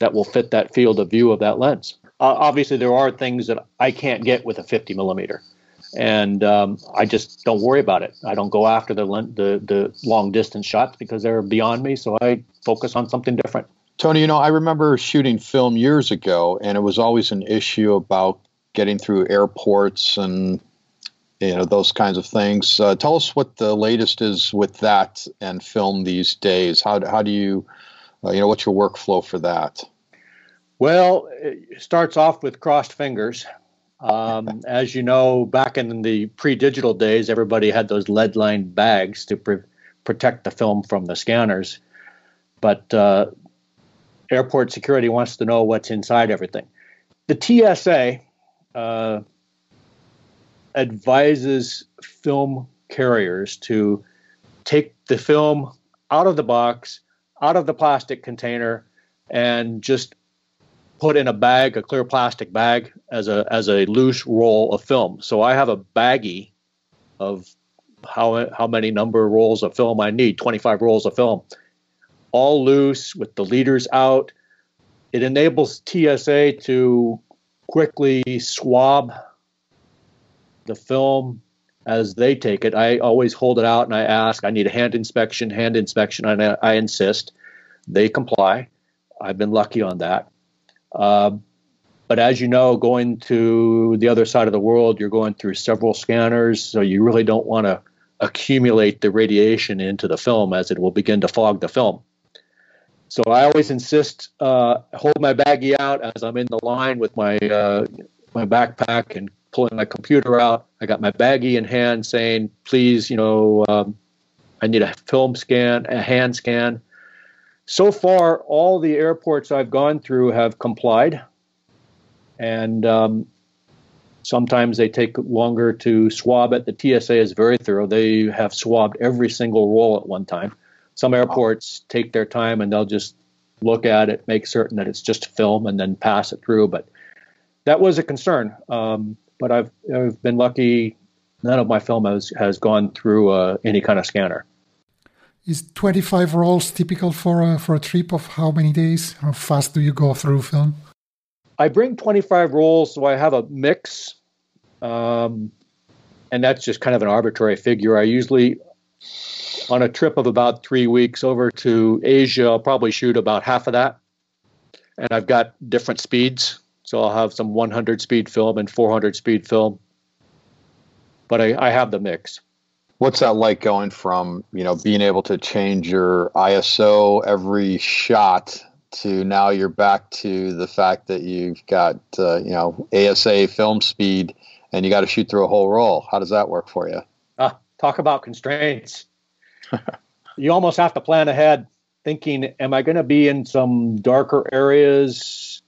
that 0.00 0.12
will 0.12 0.24
fit 0.24 0.50
that 0.50 0.74
field 0.74 1.00
of 1.00 1.08
view 1.08 1.32
of 1.32 1.40
that 1.40 1.58
lens. 1.58 1.96
Uh, 2.20 2.34
obviously, 2.36 2.76
there 2.76 2.94
are 2.94 3.10
things 3.10 3.46
that 3.46 3.64
I 3.80 3.90
can't 3.90 4.22
get 4.22 4.44
with 4.44 4.58
a 4.58 4.62
50 4.62 4.92
millimeter 4.92 5.42
and 5.96 6.44
um, 6.44 6.78
I 6.94 7.06
just 7.06 7.44
don't 7.44 7.62
worry 7.62 7.80
about 7.80 8.02
it. 8.02 8.14
I 8.24 8.34
don't 8.34 8.50
go 8.50 8.66
after 8.66 8.94
the 8.94 9.06
the, 9.06 9.60
the 9.64 9.94
long 10.04 10.30
distance 10.30 10.66
shots 10.66 10.96
because 10.96 11.22
they're 11.22 11.42
beyond 11.42 11.82
me. 11.82 11.96
So 11.96 12.18
I 12.20 12.44
focus 12.64 12.94
on 12.94 13.08
something 13.08 13.36
different. 13.36 13.66
Tony, 13.98 14.20
you 14.20 14.26
know, 14.26 14.36
I 14.36 14.48
remember 14.48 14.98
shooting 14.98 15.38
film 15.38 15.76
years 15.76 16.10
ago, 16.10 16.58
and 16.62 16.76
it 16.76 16.82
was 16.82 16.98
always 16.98 17.32
an 17.32 17.42
issue 17.42 17.94
about 17.94 18.40
getting 18.74 18.98
through 18.98 19.26
airports 19.30 20.18
and 20.18 20.60
you 21.40 21.56
know 21.56 21.64
those 21.64 21.92
kinds 21.92 22.18
of 22.18 22.26
things. 22.26 22.78
Uh, 22.78 22.94
tell 22.94 23.16
us 23.16 23.34
what 23.34 23.56
the 23.56 23.74
latest 23.74 24.20
is 24.20 24.52
with 24.52 24.78
that 24.78 25.26
and 25.40 25.62
film 25.62 26.04
these 26.04 26.34
days. 26.34 26.82
How 26.82 27.04
how 27.06 27.22
do 27.22 27.30
you 27.30 27.66
uh, 28.22 28.32
you 28.32 28.40
know 28.40 28.48
what's 28.48 28.66
your 28.66 28.74
workflow 28.74 29.24
for 29.24 29.38
that? 29.38 29.82
Well, 30.78 31.28
it 31.32 31.80
starts 31.80 32.18
off 32.18 32.42
with 32.42 32.60
crossed 32.60 32.92
fingers. 32.92 33.46
Um, 34.00 34.60
as 34.66 34.94
you 34.94 35.02
know, 35.02 35.46
back 35.46 35.78
in 35.78 36.02
the 36.02 36.26
pre-digital 36.26 36.94
days, 36.94 37.30
everybody 37.30 37.70
had 37.70 37.88
those 37.88 38.08
lead-lined 38.08 38.74
bags 38.74 39.24
to 39.26 39.36
pre- 39.36 39.62
protect 40.04 40.44
the 40.44 40.50
film 40.50 40.82
from 40.82 41.06
the 41.06 41.16
scanners. 41.16 41.78
But 42.60 42.92
uh, 42.92 43.26
airport 44.30 44.72
security 44.72 45.08
wants 45.08 45.36
to 45.38 45.44
know 45.44 45.62
what's 45.62 45.90
inside 45.90 46.30
everything. 46.30 46.66
The 47.26 47.38
TSA 47.40 48.20
uh, 48.74 49.20
advises 50.74 51.84
film 52.02 52.68
carriers 52.88 53.56
to 53.56 54.04
take 54.64 54.94
the 55.06 55.18
film 55.18 55.72
out 56.10 56.26
of 56.26 56.36
the 56.36 56.44
box, 56.44 57.00
out 57.40 57.56
of 57.56 57.66
the 57.66 57.74
plastic 57.74 58.22
container, 58.22 58.84
and 59.30 59.82
just 59.82 60.14
put 60.98 61.16
in 61.16 61.28
a 61.28 61.32
bag, 61.32 61.76
a 61.76 61.82
clear 61.82 62.04
plastic 62.04 62.52
bag, 62.52 62.92
as 63.10 63.28
a 63.28 63.46
as 63.50 63.68
a 63.68 63.86
loose 63.86 64.26
roll 64.26 64.72
of 64.72 64.82
film. 64.82 65.20
So 65.20 65.42
I 65.42 65.54
have 65.54 65.68
a 65.68 65.76
baggie 65.76 66.50
of 67.20 67.46
how 68.08 68.48
how 68.56 68.66
many 68.66 68.90
number 68.90 69.28
rolls 69.28 69.62
of 69.62 69.74
film 69.74 70.00
I 70.00 70.10
need, 70.10 70.38
25 70.38 70.82
rolls 70.82 71.06
of 71.06 71.14
film, 71.14 71.42
all 72.32 72.64
loose 72.64 73.14
with 73.14 73.34
the 73.34 73.44
leaders 73.44 73.88
out. 73.92 74.32
It 75.12 75.22
enables 75.22 75.82
TSA 75.86 76.52
to 76.62 77.20
quickly 77.68 78.22
swab 78.38 79.12
the 80.66 80.74
film 80.74 81.42
as 81.86 82.14
they 82.16 82.34
take 82.34 82.64
it. 82.64 82.74
I 82.74 82.98
always 82.98 83.32
hold 83.32 83.58
it 83.58 83.64
out 83.64 83.86
and 83.86 83.94
I 83.94 84.02
ask, 84.02 84.44
I 84.44 84.50
need 84.50 84.66
a 84.66 84.70
hand 84.70 84.94
inspection, 84.94 85.48
hand 85.50 85.76
inspection, 85.76 86.26
and 86.26 86.42
I, 86.42 86.56
I 86.62 86.72
insist. 86.74 87.32
They 87.86 88.08
comply. 88.08 88.68
I've 89.20 89.38
been 89.38 89.52
lucky 89.52 89.80
on 89.80 89.98
that. 89.98 90.28
Uh, 90.94 91.32
but 92.08 92.18
as 92.18 92.40
you 92.40 92.48
know, 92.48 92.76
going 92.76 93.18
to 93.18 93.96
the 93.98 94.08
other 94.08 94.24
side 94.24 94.46
of 94.46 94.52
the 94.52 94.60
world, 94.60 95.00
you're 95.00 95.08
going 95.08 95.34
through 95.34 95.54
several 95.54 95.92
scanners, 95.92 96.62
so 96.62 96.80
you 96.80 97.02
really 97.02 97.24
don't 97.24 97.46
want 97.46 97.66
to 97.66 97.80
accumulate 98.20 99.00
the 99.00 99.10
radiation 99.10 99.80
into 99.80 100.08
the 100.08 100.16
film 100.16 100.52
as 100.52 100.70
it 100.70 100.78
will 100.78 100.90
begin 100.90 101.20
to 101.20 101.28
fog 101.28 101.60
the 101.60 101.68
film. 101.68 102.00
So 103.08 103.22
I 103.26 103.44
always 103.44 103.70
insist, 103.70 104.30
uh, 104.40 104.78
hold 104.94 105.20
my 105.20 105.34
baggie 105.34 105.78
out 105.78 106.00
as 106.02 106.22
I'm 106.22 106.36
in 106.36 106.46
the 106.46 106.58
line 106.62 106.98
with 106.98 107.16
my 107.16 107.38
uh, 107.38 107.86
my 108.34 108.44
backpack 108.44 109.16
and 109.16 109.30
pulling 109.52 109.76
my 109.76 109.84
computer 109.84 110.40
out. 110.40 110.66
I 110.80 110.86
got 110.86 111.00
my 111.00 111.12
baggie 111.12 111.56
in 111.56 111.64
hand, 111.64 112.04
saying, 112.04 112.50
"Please, 112.64 113.08
you 113.08 113.16
know, 113.16 113.64
um, 113.68 113.96
I 114.60 114.66
need 114.66 114.82
a 114.82 114.92
film 115.06 115.36
scan, 115.36 115.86
a 115.88 116.02
hand 116.02 116.36
scan." 116.36 116.80
So 117.66 117.92
far, 117.92 118.38
all 118.40 118.78
the 118.78 118.94
airports 118.94 119.50
I've 119.50 119.70
gone 119.70 119.98
through 119.98 120.30
have 120.30 120.58
complied, 120.58 121.20
and 122.38 122.86
um, 122.86 123.26
Sometimes 124.26 124.76
they 124.76 124.88
take 124.88 125.16
longer 125.18 125.72
to 125.72 126.10
swab 126.10 126.52
it. 126.52 126.66
The 126.66 126.74
TSA 126.76 127.16
is 127.16 127.30
very 127.30 127.56
thorough. 127.58 127.86
They 127.86 128.24
have 128.24 128.52
swabbed 128.52 128.96
every 129.00 129.30
single 129.30 129.72
roll 129.72 129.96
at 129.98 130.08
one 130.08 130.24
time. 130.24 130.52
Some 130.96 131.14
airports 131.14 131.84
take 131.88 132.10
their 132.10 132.24
time 132.24 132.60
and 132.60 132.72
they'll 132.72 132.86
just 132.86 133.14
look 133.62 133.86
at 133.86 134.08
it, 134.08 134.26
make 134.26 134.48
certain 134.48 134.78
that 134.78 134.88
it's 134.88 135.00
just 135.00 135.28
film, 135.36 135.68
and 135.68 135.78
then 135.78 135.94
pass 135.94 136.32
it 136.32 136.42
through. 136.44 136.66
But 136.66 136.88
that 137.66 137.78
was 137.78 137.98
a 137.98 138.02
concern. 138.02 138.52
Um, 138.68 139.16
but 139.38 139.52
I've 139.52 139.70
I've 139.94 140.20
been 140.24 140.38
lucky. 140.38 140.96
None 141.44 141.60
of 141.60 141.68
my 141.68 141.78
film 141.78 142.04
has 142.04 142.32
has 142.36 142.58
gone 142.58 142.90
through 142.90 143.30
uh, 143.30 143.58
any 143.64 143.80
kind 143.80 144.00
of 144.00 144.06
scanner. 144.06 144.44
Is 145.46 145.62
25 145.74 146.34
rolls 146.34 146.72
typical 146.72 147.12
for 147.12 147.40
a, 147.40 147.56
for 147.56 147.76
a 147.76 147.78
trip 147.78 148.12
of 148.12 148.26
how 148.26 148.50
many 148.50 148.72
days? 148.72 149.12
How 149.12 149.30
fast 149.30 149.74
do 149.74 149.80
you 149.80 149.92
go 149.92 150.12
through 150.12 150.42
film? 150.42 150.74
I 151.56 151.68
bring 151.68 151.96
25 151.96 152.52
rolls, 152.52 152.94
so 152.94 153.04
I 153.04 153.14
have 153.14 153.32
a 153.32 153.44
mix. 153.44 154.16
Um, 154.82 155.52
and 156.32 156.42
that's 156.42 156.64
just 156.64 156.80
kind 156.80 156.96
of 156.96 157.02
an 157.02 157.06
arbitrary 157.06 157.54
figure. 157.54 157.96
I 157.96 158.02
usually, 158.02 158.58
on 159.70 159.82
a 159.82 159.88
trip 159.88 160.16
of 160.16 160.26
about 160.26 160.66
three 160.66 160.88
weeks 160.88 161.22
over 161.22 161.52
to 161.52 162.00
Asia, 162.02 162.46
I'll 162.46 162.58
probably 162.58 162.90
shoot 162.90 163.16
about 163.16 163.44
half 163.44 163.68
of 163.68 163.72
that. 163.74 164.00
And 164.98 165.06
I've 165.12 165.28
got 165.28 165.54
different 165.70 166.00
speeds. 166.00 166.58
So 166.82 167.00
I'll 167.00 167.14
have 167.14 167.32
some 167.32 167.54
100 167.54 168.00
speed 168.00 168.28
film 168.28 168.58
and 168.58 168.68
400 168.68 169.14
speed 169.14 169.46
film. 169.46 169.78
But 171.28 171.40
I, 171.40 171.68
I 171.68 171.70
have 171.70 171.92
the 171.92 172.00
mix. 172.00 172.40
What's 172.98 173.20
that 173.20 173.36
like 173.36 173.60
going 173.60 173.90
from, 173.90 174.44
you 174.52 174.64
know, 174.64 174.76
being 174.76 175.02
able 175.02 175.22
to 175.24 175.36
change 175.36 175.88
your 175.88 176.30
ISO 176.34 177.24
every 177.26 177.78
shot 177.78 178.62
to 178.92 179.24
now 179.24 179.50
you're 179.50 179.68
back 179.68 180.10
to 180.10 180.54
the 180.54 180.66
fact 180.66 181.08
that 181.08 181.22
you've 181.22 181.64
got 181.66 181.98
uh, 182.18 182.36
you 182.36 182.52
know 182.52 182.88
ASA 182.94 183.48
film 183.48 183.80
speed 183.80 184.34
and 184.72 184.84
you 184.84 184.90
got 184.90 185.02
to 185.02 185.06
shoot 185.06 185.28
through 185.28 185.44
a 185.44 185.48
whole 185.48 185.68
roll. 185.68 186.06
How 186.10 186.18
does 186.18 186.30
that 186.30 186.48
work 186.48 186.68
for 186.68 186.88
you? 186.88 187.00
Uh, 187.38 187.50
talk 187.78 187.98
about 187.98 188.22
constraints. 188.22 189.06
you 190.36 190.52
almost 190.52 190.76
have 190.78 190.94
to 190.94 191.00
plan 191.00 191.28
ahead, 191.28 191.66
thinking, 192.04 192.54
am 192.58 192.74
I 192.74 192.82
going 192.82 192.96
to 192.96 193.02
be 193.02 193.28
in 193.28 193.44
some 193.44 193.96
darker 193.96 194.48
areas 194.52 195.62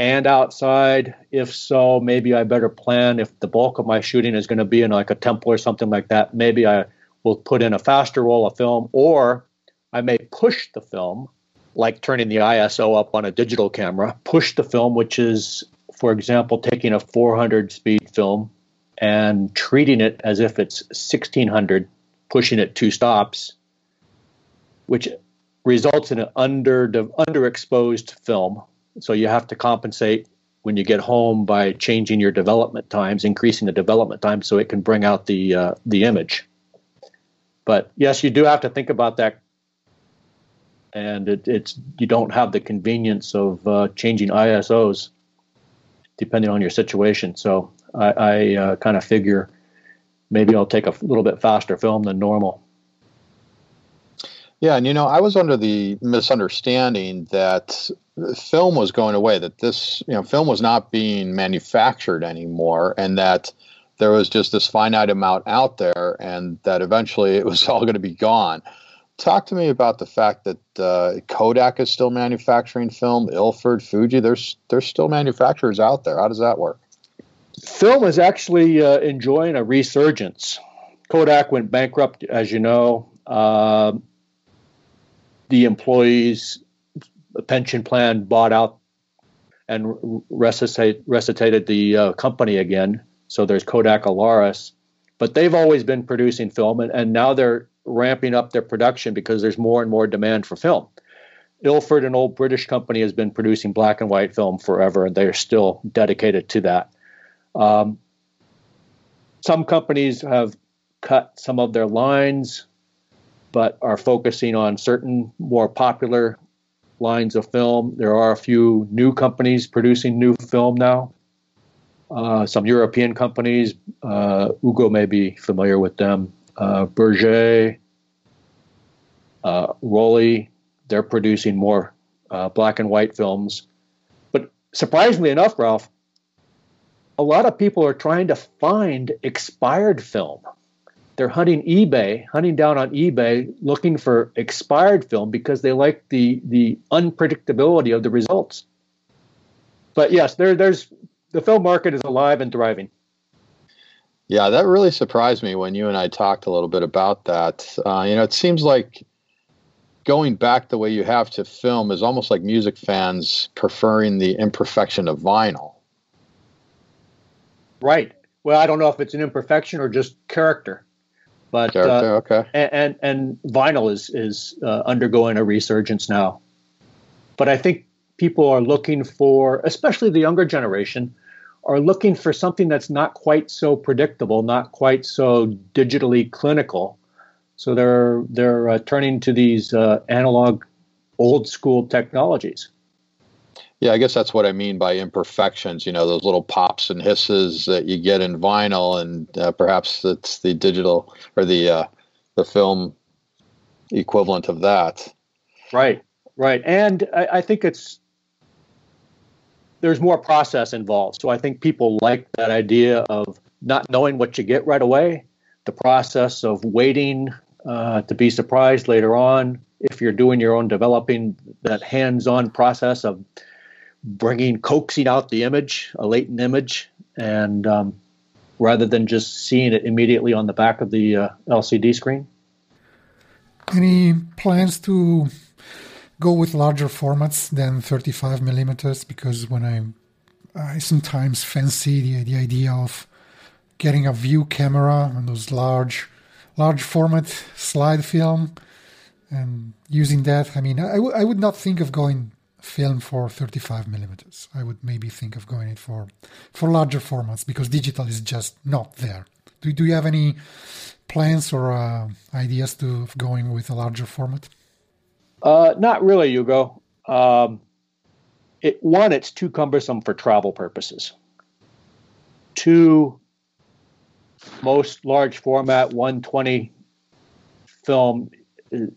and 0.00 0.26
outside? 0.26 1.14
If 1.30 1.54
so, 1.54 2.00
maybe 2.00 2.32
I 2.32 2.44
better 2.44 2.70
plan. 2.70 3.20
If 3.20 3.38
the 3.40 3.46
bulk 3.46 3.78
of 3.78 3.84
my 3.84 4.00
shooting 4.00 4.34
is 4.34 4.46
going 4.46 4.58
to 4.58 4.64
be 4.64 4.80
in 4.80 4.90
like 4.90 5.10
a 5.10 5.14
temple 5.14 5.52
or 5.52 5.58
something 5.58 5.90
like 5.90 6.08
that, 6.08 6.32
maybe 6.32 6.66
I 6.66 6.86
will 7.22 7.36
put 7.36 7.62
in 7.62 7.74
a 7.74 7.78
faster 7.78 8.24
roll 8.24 8.46
of 8.46 8.56
film, 8.56 8.88
or 8.92 9.44
I 9.92 10.00
may 10.00 10.16
push 10.16 10.68
the 10.72 10.80
film 10.80 11.28
like 11.74 12.00
turning 12.00 12.30
the 12.30 12.36
ISO 12.36 12.98
up 12.98 13.14
on 13.14 13.26
a 13.26 13.30
digital 13.30 13.68
camera, 13.68 14.16
push 14.24 14.54
the 14.54 14.64
film, 14.64 14.94
which 14.94 15.18
is, 15.18 15.64
for 15.98 16.12
example, 16.12 16.60
taking 16.60 16.94
a 16.94 17.00
400 17.00 17.70
speed 17.70 18.08
film 18.10 18.50
and 18.96 19.54
treating 19.54 20.00
it 20.00 20.18
as 20.24 20.40
if 20.40 20.58
it's 20.58 20.82
1600, 20.84 21.86
pushing 22.30 22.58
it 22.58 22.74
two 22.74 22.90
stops, 22.90 23.52
which 24.86 25.08
results 25.66 26.10
in 26.10 26.20
an 26.20 26.28
under 26.36 26.88
underexposed 26.88 28.18
film. 28.24 28.62
So 29.00 29.12
you 29.12 29.28
have 29.28 29.46
to 29.48 29.56
compensate 29.56 30.28
when 30.62 30.76
you 30.76 30.84
get 30.84 31.00
home 31.00 31.44
by 31.44 31.72
changing 31.72 32.20
your 32.20 32.32
development 32.32 32.90
times, 32.90 33.24
increasing 33.24 33.66
the 33.66 33.72
development 33.72 34.20
time 34.20 34.42
so 34.42 34.58
it 34.58 34.68
can 34.68 34.80
bring 34.80 35.04
out 35.04 35.26
the 35.26 35.54
uh, 35.54 35.74
the 35.86 36.04
image. 36.04 36.46
But 37.64 37.90
yes, 37.96 38.24
you 38.24 38.30
do 38.30 38.44
have 38.44 38.60
to 38.62 38.68
think 38.68 38.90
about 38.90 39.16
that 39.18 39.40
and 40.92 41.28
it, 41.28 41.46
it's 41.46 41.78
you 41.98 42.06
don't 42.06 42.32
have 42.32 42.52
the 42.52 42.60
convenience 42.60 43.34
of 43.34 43.66
uh, 43.66 43.88
changing 43.96 44.28
ISOs 44.28 45.10
depending 46.16 46.50
on 46.50 46.60
your 46.60 46.70
situation. 46.70 47.34
So 47.36 47.72
I, 47.94 48.12
I 48.12 48.54
uh, 48.56 48.76
kind 48.76 48.96
of 48.96 49.04
figure 49.04 49.48
maybe 50.30 50.54
I'll 50.54 50.66
take 50.66 50.86
a 50.86 50.94
little 51.02 51.24
bit 51.24 51.40
faster 51.40 51.76
film 51.76 52.02
than 52.02 52.18
normal. 52.18 52.62
Yeah, 54.60 54.76
and 54.76 54.86
you 54.86 54.92
know, 54.92 55.06
I 55.06 55.20
was 55.20 55.36
under 55.36 55.56
the 55.56 55.98
misunderstanding 56.02 57.26
that 57.30 57.90
film 58.36 58.74
was 58.74 58.92
going 58.92 59.14
away, 59.14 59.38
that 59.38 59.58
this, 59.58 60.02
you 60.06 60.12
know, 60.12 60.22
film 60.22 60.46
was 60.46 60.60
not 60.60 60.90
being 60.90 61.34
manufactured 61.34 62.22
anymore, 62.22 62.94
and 62.98 63.16
that 63.16 63.52
there 63.98 64.10
was 64.10 64.28
just 64.28 64.52
this 64.52 64.66
finite 64.66 65.08
amount 65.08 65.44
out 65.46 65.78
there, 65.78 66.16
and 66.20 66.58
that 66.64 66.82
eventually 66.82 67.36
it 67.36 67.46
was 67.46 67.66
all 67.68 67.80
going 67.80 67.94
to 67.94 68.00
be 68.00 68.14
gone 68.14 68.62
talk 69.20 69.46
to 69.46 69.54
me 69.54 69.68
about 69.68 69.98
the 69.98 70.06
fact 70.06 70.44
that 70.44 70.78
uh, 70.78 71.20
Kodak 71.28 71.78
is 71.78 71.90
still 71.90 72.10
manufacturing 72.10 72.90
film, 72.90 73.28
Ilford, 73.28 73.82
Fuji. 73.82 74.18
There's 74.18 74.56
there's 74.68 74.86
still 74.86 75.08
manufacturers 75.08 75.78
out 75.78 76.04
there. 76.04 76.18
How 76.18 76.28
does 76.28 76.38
that 76.38 76.58
work? 76.58 76.80
Film 77.62 78.04
is 78.04 78.18
actually 78.18 78.82
uh, 78.82 78.98
enjoying 78.98 79.54
a 79.54 79.62
resurgence. 79.62 80.58
Kodak 81.08 81.52
went 81.52 81.70
bankrupt, 81.70 82.24
as 82.24 82.50
you 82.50 82.58
know. 82.58 83.08
Uh, 83.26 83.92
the 85.50 85.64
employees' 85.64 86.58
pension 87.46 87.82
plan 87.82 88.24
bought 88.24 88.52
out 88.52 88.78
and 89.68 90.22
resuscitate, 90.30 91.02
resuscitated 91.06 91.66
the 91.66 91.96
uh, 91.96 92.12
company 92.14 92.56
again. 92.56 93.02
So 93.28 93.46
there's 93.46 93.62
Kodak 93.62 94.04
Alaris, 94.04 94.72
but 95.18 95.34
they've 95.34 95.54
always 95.54 95.84
been 95.84 96.02
producing 96.02 96.50
film, 96.50 96.80
and, 96.80 96.90
and 96.90 97.12
now 97.12 97.34
they're 97.34 97.68
ramping 97.84 98.34
up 98.34 98.52
their 98.52 98.62
production 98.62 99.14
because 99.14 99.42
there's 99.42 99.58
more 99.58 99.82
and 99.82 99.90
more 99.90 100.06
demand 100.06 100.46
for 100.46 100.56
film. 100.56 100.88
Ilford, 101.62 102.04
an 102.04 102.14
old 102.14 102.34
British 102.34 102.66
company, 102.66 103.00
has 103.02 103.12
been 103.12 103.30
producing 103.30 103.72
black 103.72 104.00
and 104.00 104.08
white 104.10 104.34
film 104.34 104.58
forever, 104.58 105.06
and 105.06 105.14
they 105.14 105.26
are 105.26 105.32
still 105.32 105.80
dedicated 105.92 106.48
to 106.48 106.60
that. 106.62 106.92
Um, 107.54 107.98
some 109.40 109.64
companies 109.64 110.22
have 110.22 110.56
cut 111.00 111.38
some 111.38 111.58
of 111.58 111.72
their 111.72 111.86
lines, 111.86 112.66
but 113.52 113.78
are 113.82 113.96
focusing 113.96 114.54
on 114.54 114.76
certain 114.76 115.32
more 115.38 115.68
popular 115.68 116.38
lines 117.00 117.34
of 117.34 117.50
film. 117.50 117.94
There 117.96 118.14
are 118.14 118.32
a 118.32 118.36
few 118.36 118.86
new 118.90 119.12
companies 119.12 119.66
producing 119.66 120.18
new 120.18 120.34
film 120.36 120.76
now. 120.76 121.12
Uh, 122.10 122.44
some 122.44 122.66
European 122.66 123.14
companies, 123.14 123.74
uh, 124.02 124.50
Ugo 124.64 124.90
may 124.90 125.06
be 125.06 125.36
familiar 125.36 125.78
with 125.78 125.96
them 125.96 126.32
uh, 126.60 126.84
Bergger, 126.86 127.78
uh, 129.42 129.66
Rollei, 129.82 130.48
they're 130.88 131.02
producing 131.02 131.56
more 131.56 131.94
uh, 132.30 132.48
black 132.50 132.78
and 132.78 132.90
white 132.90 133.16
films. 133.16 133.66
But 134.32 134.52
surprisingly 134.72 135.30
enough, 135.30 135.58
Ralph, 135.58 135.90
a 137.18 137.22
lot 137.22 137.46
of 137.46 137.58
people 137.58 137.84
are 137.84 137.94
trying 137.94 138.28
to 138.28 138.36
find 138.36 139.12
expired 139.22 140.02
film. 140.02 140.40
They're 141.20 141.28
hunting 141.28 141.62
eBay, 141.64 142.24
hunting 142.32 142.56
down 142.56 142.78
on 142.78 142.92
eBay, 142.92 143.52
looking 143.60 143.98
for 143.98 144.32
expired 144.36 145.04
film 145.04 145.30
because 145.30 145.60
they 145.60 145.72
like 145.72 146.02
the 146.08 146.40
the 146.46 146.78
unpredictability 146.90 147.94
of 147.94 148.02
the 148.02 148.08
results. 148.08 148.64
But 149.92 150.12
yes, 150.12 150.36
there, 150.36 150.54
there's 150.54 150.90
the 151.32 151.42
film 151.42 151.62
market 151.62 151.92
is 151.92 152.00
alive 152.04 152.40
and 152.40 152.50
thriving. 152.50 152.88
Yeah, 154.28 154.48
that 154.48 154.64
really 154.64 154.90
surprised 154.90 155.42
me 155.42 155.54
when 155.54 155.74
you 155.74 155.88
and 155.88 155.96
I 155.98 156.08
talked 156.08 156.46
a 156.46 156.50
little 156.50 156.70
bit 156.70 156.82
about 156.82 157.26
that. 157.26 157.68
Uh, 157.84 158.06
you 158.08 158.14
know, 158.14 158.22
it 158.22 158.32
seems 158.32 158.62
like 158.62 159.06
going 160.04 160.36
back 160.36 160.70
the 160.70 160.78
way 160.78 160.88
you 160.88 161.04
have 161.04 161.28
to 161.32 161.44
film 161.44 161.90
is 161.90 162.02
almost 162.02 162.30
like 162.30 162.40
music 162.40 162.78
fans 162.78 163.50
preferring 163.56 164.20
the 164.20 164.36
imperfection 164.38 165.06
of 165.06 165.18
vinyl. 165.18 165.74
Right. 167.82 168.12
Well, 168.42 168.58
I 168.58 168.66
don't 168.66 168.78
know 168.78 168.88
if 168.88 169.00
it's 169.00 169.12
an 169.12 169.20
imperfection 169.20 169.80
or 169.80 169.90
just 169.90 170.16
character, 170.26 170.86
but 171.50 171.72
character, 171.72 172.14
uh, 172.14 172.18
okay. 172.18 172.44
And, 172.54 172.72
and, 172.72 172.96
and 173.02 173.38
vinyl 173.52 173.90
is 173.90 174.10
is 174.10 174.54
uh, 174.62 174.82
undergoing 174.86 175.36
a 175.36 175.44
resurgence 175.44 176.08
now, 176.08 176.40
but 177.36 177.48
I 177.48 177.56
think 177.56 177.86
people 178.16 178.48
are 178.48 178.60
looking 178.60 179.02
for, 179.04 179.60
especially 179.64 180.10
the 180.10 180.20
younger 180.20 180.44
generation, 180.44 181.14
are 181.64 181.80
looking 181.80 182.14
for 182.14 182.32
something 182.32 182.68
that's 182.68 182.90
not 182.90 183.14
quite 183.14 183.50
so 183.50 183.76
predictable, 183.76 184.42
not 184.42 184.72
quite 184.72 185.06
so 185.06 185.46
digitally 185.74 186.30
clinical. 186.30 186.98
So 187.56 187.74
they're 187.74 188.22
they're 188.28 188.68
uh, 188.68 188.78
turning 188.78 189.20
to 189.20 189.32
these 189.32 189.74
uh, 189.74 190.00
analog, 190.08 190.64
old 191.18 191.48
school 191.48 191.86
technologies. 191.86 192.68
Yeah, 193.80 193.92
I 193.92 193.98
guess 193.98 194.12
that's 194.12 194.34
what 194.34 194.44
I 194.44 194.52
mean 194.52 194.76
by 194.76 194.96
imperfections. 194.96 195.86
You 195.86 195.92
know, 195.92 196.06
those 196.06 196.22
little 196.22 196.42
pops 196.42 196.90
and 196.90 197.00
hisses 197.00 197.64
that 197.64 197.86
you 197.86 197.96
get 197.96 198.20
in 198.20 198.38
vinyl, 198.38 199.00
and 199.00 199.26
uh, 199.38 199.52
perhaps 199.52 200.04
it's 200.04 200.40
the 200.40 200.52
digital 200.52 201.14
or 201.36 201.46
the 201.46 201.70
uh, 201.70 201.84
the 202.36 202.44
film 202.44 202.94
equivalent 203.90 204.48
of 204.48 204.60
that. 204.60 205.08
Right, 205.72 206.02
right, 206.36 206.62
and 206.66 207.08
I, 207.14 207.26
I 207.32 207.40
think 207.40 207.64
it's 207.64 208.00
there's 209.80 210.00
more 210.00 210.18
process 210.18 210.74
involved. 210.74 211.22
So 211.22 211.30
I 211.30 211.38
think 211.38 211.62
people 211.62 211.98
like 212.02 212.30
that 212.32 212.50
idea 212.50 213.00
of 213.08 213.40
not 213.62 213.88
knowing 213.88 214.18
what 214.18 214.36
you 214.36 214.44
get 214.44 214.66
right 214.66 214.82
away, 214.82 215.24
the 215.64 215.72
process 215.72 216.44
of 216.44 216.62
waiting 216.64 217.30
uh, 217.64 218.02
to 218.02 218.14
be 218.14 218.28
surprised 218.28 218.88
later 218.88 219.16
on. 219.16 219.58
If 219.80 220.02
you're 220.02 220.12
doing 220.12 220.38
your 220.38 220.54
own 220.54 220.68
developing, 220.68 221.34
that 221.62 221.82
hands-on 221.82 222.50
process 222.50 223.04
of 223.04 223.24
bringing, 224.04 224.60
coaxing 224.60 225.08
out 225.08 225.28
the 225.28 225.42
image, 225.42 225.92
a 225.98 226.06
latent 226.06 226.40
image, 226.40 226.90
and 227.16 227.66
um, 227.66 228.00
rather 228.58 228.86
than 228.86 229.06
just 229.06 229.46
seeing 229.46 229.72
it 229.72 229.84
immediately 229.84 230.32
on 230.32 230.46
the 230.46 230.52
back 230.52 230.80
of 230.80 230.90
the 230.90 231.16
uh, 231.16 231.28
LCD 231.48 231.94
screen. 231.94 232.26
Any 233.74 234.14
plans 234.36 234.78
to 234.80 235.28
go 236.18 236.32
with 236.32 236.54
larger 236.54 236.88
formats 236.88 237.50
than 237.50 237.80
35 237.80 238.42
millimeters? 238.42 239.04
Because 239.04 239.48
when 239.48 239.64
I 239.64 239.82
I 240.54 240.78
sometimes 240.78 241.44
fancy 241.44 242.00
the, 242.00 242.24
the 242.24 242.36
idea 242.36 242.72
of 242.72 243.06
getting 243.78 244.06
a 244.06 244.12
view 244.12 244.44
camera 244.44 245.12
and 245.14 245.28
those 245.28 245.52
large 245.52 246.08
large 246.56 246.82
format 246.82 247.26
slide 247.56 248.04
film 248.04 248.54
and 249.30 249.72
using 249.88 250.24
that. 250.24 250.56
I 250.56 250.60
mean, 250.60 250.78
I, 250.80 250.96
w- 250.96 251.12
I 251.14 251.24
would 251.24 251.38
not 251.38 251.56
think 251.56 251.80
of 251.80 251.92
going 251.92 252.32
film 252.62 253.00
for 253.00 253.28
35 253.28 253.88
millimeters. 253.88 254.48
I 254.54 254.62
would 254.62 254.82
maybe 254.82 255.08
think 255.08 255.36
of 255.36 255.46
going 255.46 255.68
it 255.68 255.78
for 255.78 256.08
for 256.52 256.68
larger 256.68 257.00
formats 257.00 257.46
because 257.46 257.68
digital 257.68 258.06
is 258.06 258.20
just 258.20 258.56
not 258.64 258.96
there. 258.96 259.26
Do, 259.60 259.72
do 259.72 259.84
you 259.84 259.94
have 259.94 260.06
any 260.06 260.36
plans 261.08 261.52
or 261.52 261.72
uh, 261.72 262.08
ideas 262.34 262.74
to 262.76 263.08
going 263.18 263.52
with 263.52 263.70
a 263.70 263.74
larger 263.74 264.06
format? 264.06 264.48
Uh, 265.42 265.74
not 265.78 266.02
really, 266.04 266.30
Hugo. 266.30 266.80
Um, 267.06 267.60
it, 268.62 268.82
one, 268.82 269.12
it's 269.12 269.30
too 269.30 269.50
cumbersome 269.50 270.02
for 270.02 270.14
travel 270.14 270.52
purposes. 270.52 271.12
Two, 272.54 273.18
most 274.62 275.04
large 275.04 275.38
format 275.38 275.92
120 275.92 276.72
film 277.84 278.30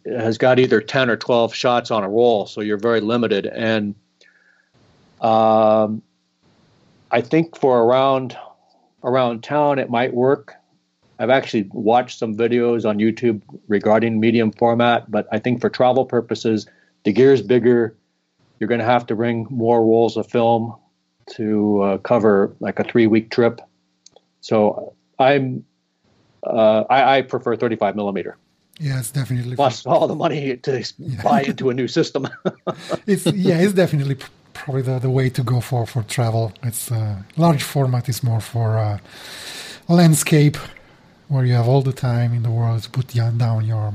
has 0.05 0.37
got 0.37 0.59
either 0.59 0.81
10 0.81 1.09
or 1.09 1.17
12 1.17 1.53
shots 1.53 1.91
on 1.91 2.03
a 2.03 2.09
roll, 2.09 2.45
so 2.45 2.61
you're 2.61 2.77
very 2.77 3.01
limited. 3.01 3.45
And 3.45 3.95
um, 5.21 6.01
I 7.11 7.21
think 7.21 7.57
for 7.57 7.83
around 7.83 8.37
around 9.03 9.43
town, 9.43 9.79
it 9.79 9.89
might 9.89 10.13
work. 10.13 10.53
I've 11.19 11.29
actually 11.29 11.69
watched 11.71 12.19
some 12.19 12.35
videos 12.35 12.87
on 12.87 12.97
YouTube 12.97 13.41
regarding 13.67 14.19
medium 14.19 14.51
format, 14.51 15.09
but 15.11 15.27
I 15.31 15.39
think 15.39 15.61
for 15.61 15.69
travel 15.69 16.05
purposes, 16.05 16.67
the 17.03 17.11
gear 17.11 17.33
is 17.33 17.41
bigger. 17.41 17.95
You're 18.59 18.67
going 18.67 18.79
to 18.79 18.85
have 18.85 19.05
to 19.07 19.15
bring 19.15 19.45
more 19.49 19.81
rolls 19.81 20.17
of 20.17 20.29
film 20.29 20.75
to 21.35 21.81
uh, 21.81 21.97
cover 21.99 22.55
like 22.59 22.79
a 22.79 22.83
three 22.83 23.07
week 23.07 23.29
trip. 23.29 23.61
So 24.41 24.93
I'm 25.19 25.65
uh, 26.45 26.83
I, 26.89 27.17
I 27.17 27.21
prefer 27.21 27.55
35 27.55 27.95
millimeter. 27.95 28.37
Yeah, 28.79 28.99
it's 28.99 29.11
definitely 29.11 29.55
plus 29.55 29.85
all 29.85 30.07
the 30.07 30.15
money 30.15 30.57
to 30.57 30.83
buy 31.23 31.43
into 31.43 31.69
a 31.69 31.73
new 31.73 31.87
system. 31.87 32.27
it's 33.07 33.25
yeah, 33.25 33.59
it's 33.59 33.73
definitely 33.73 34.17
probably 34.53 34.81
the, 34.81 34.99
the 34.99 35.09
way 35.09 35.29
to 35.29 35.43
go 35.43 35.61
for 35.61 35.85
for 35.85 36.03
travel. 36.03 36.51
It's 36.63 36.91
uh, 36.91 37.21
large 37.37 37.63
format 37.63 38.09
is 38.09 38.23
more 38.23 38.41
for 38.41 38.77
uh, 38.77 38.97
landscape 39.87 40.57
where 41.27 41.45
you 41.45 41.53
have 41.53 41.67
all 41.67 41.81
the 41.81 41.93
time 41.93 42.33
in 42.33 42.43
the 42.43 42.51
world 42.51 42.83
to 42.83 42.89
put 42.89 43.07
down 43.37 43.65
your 43.65 43.93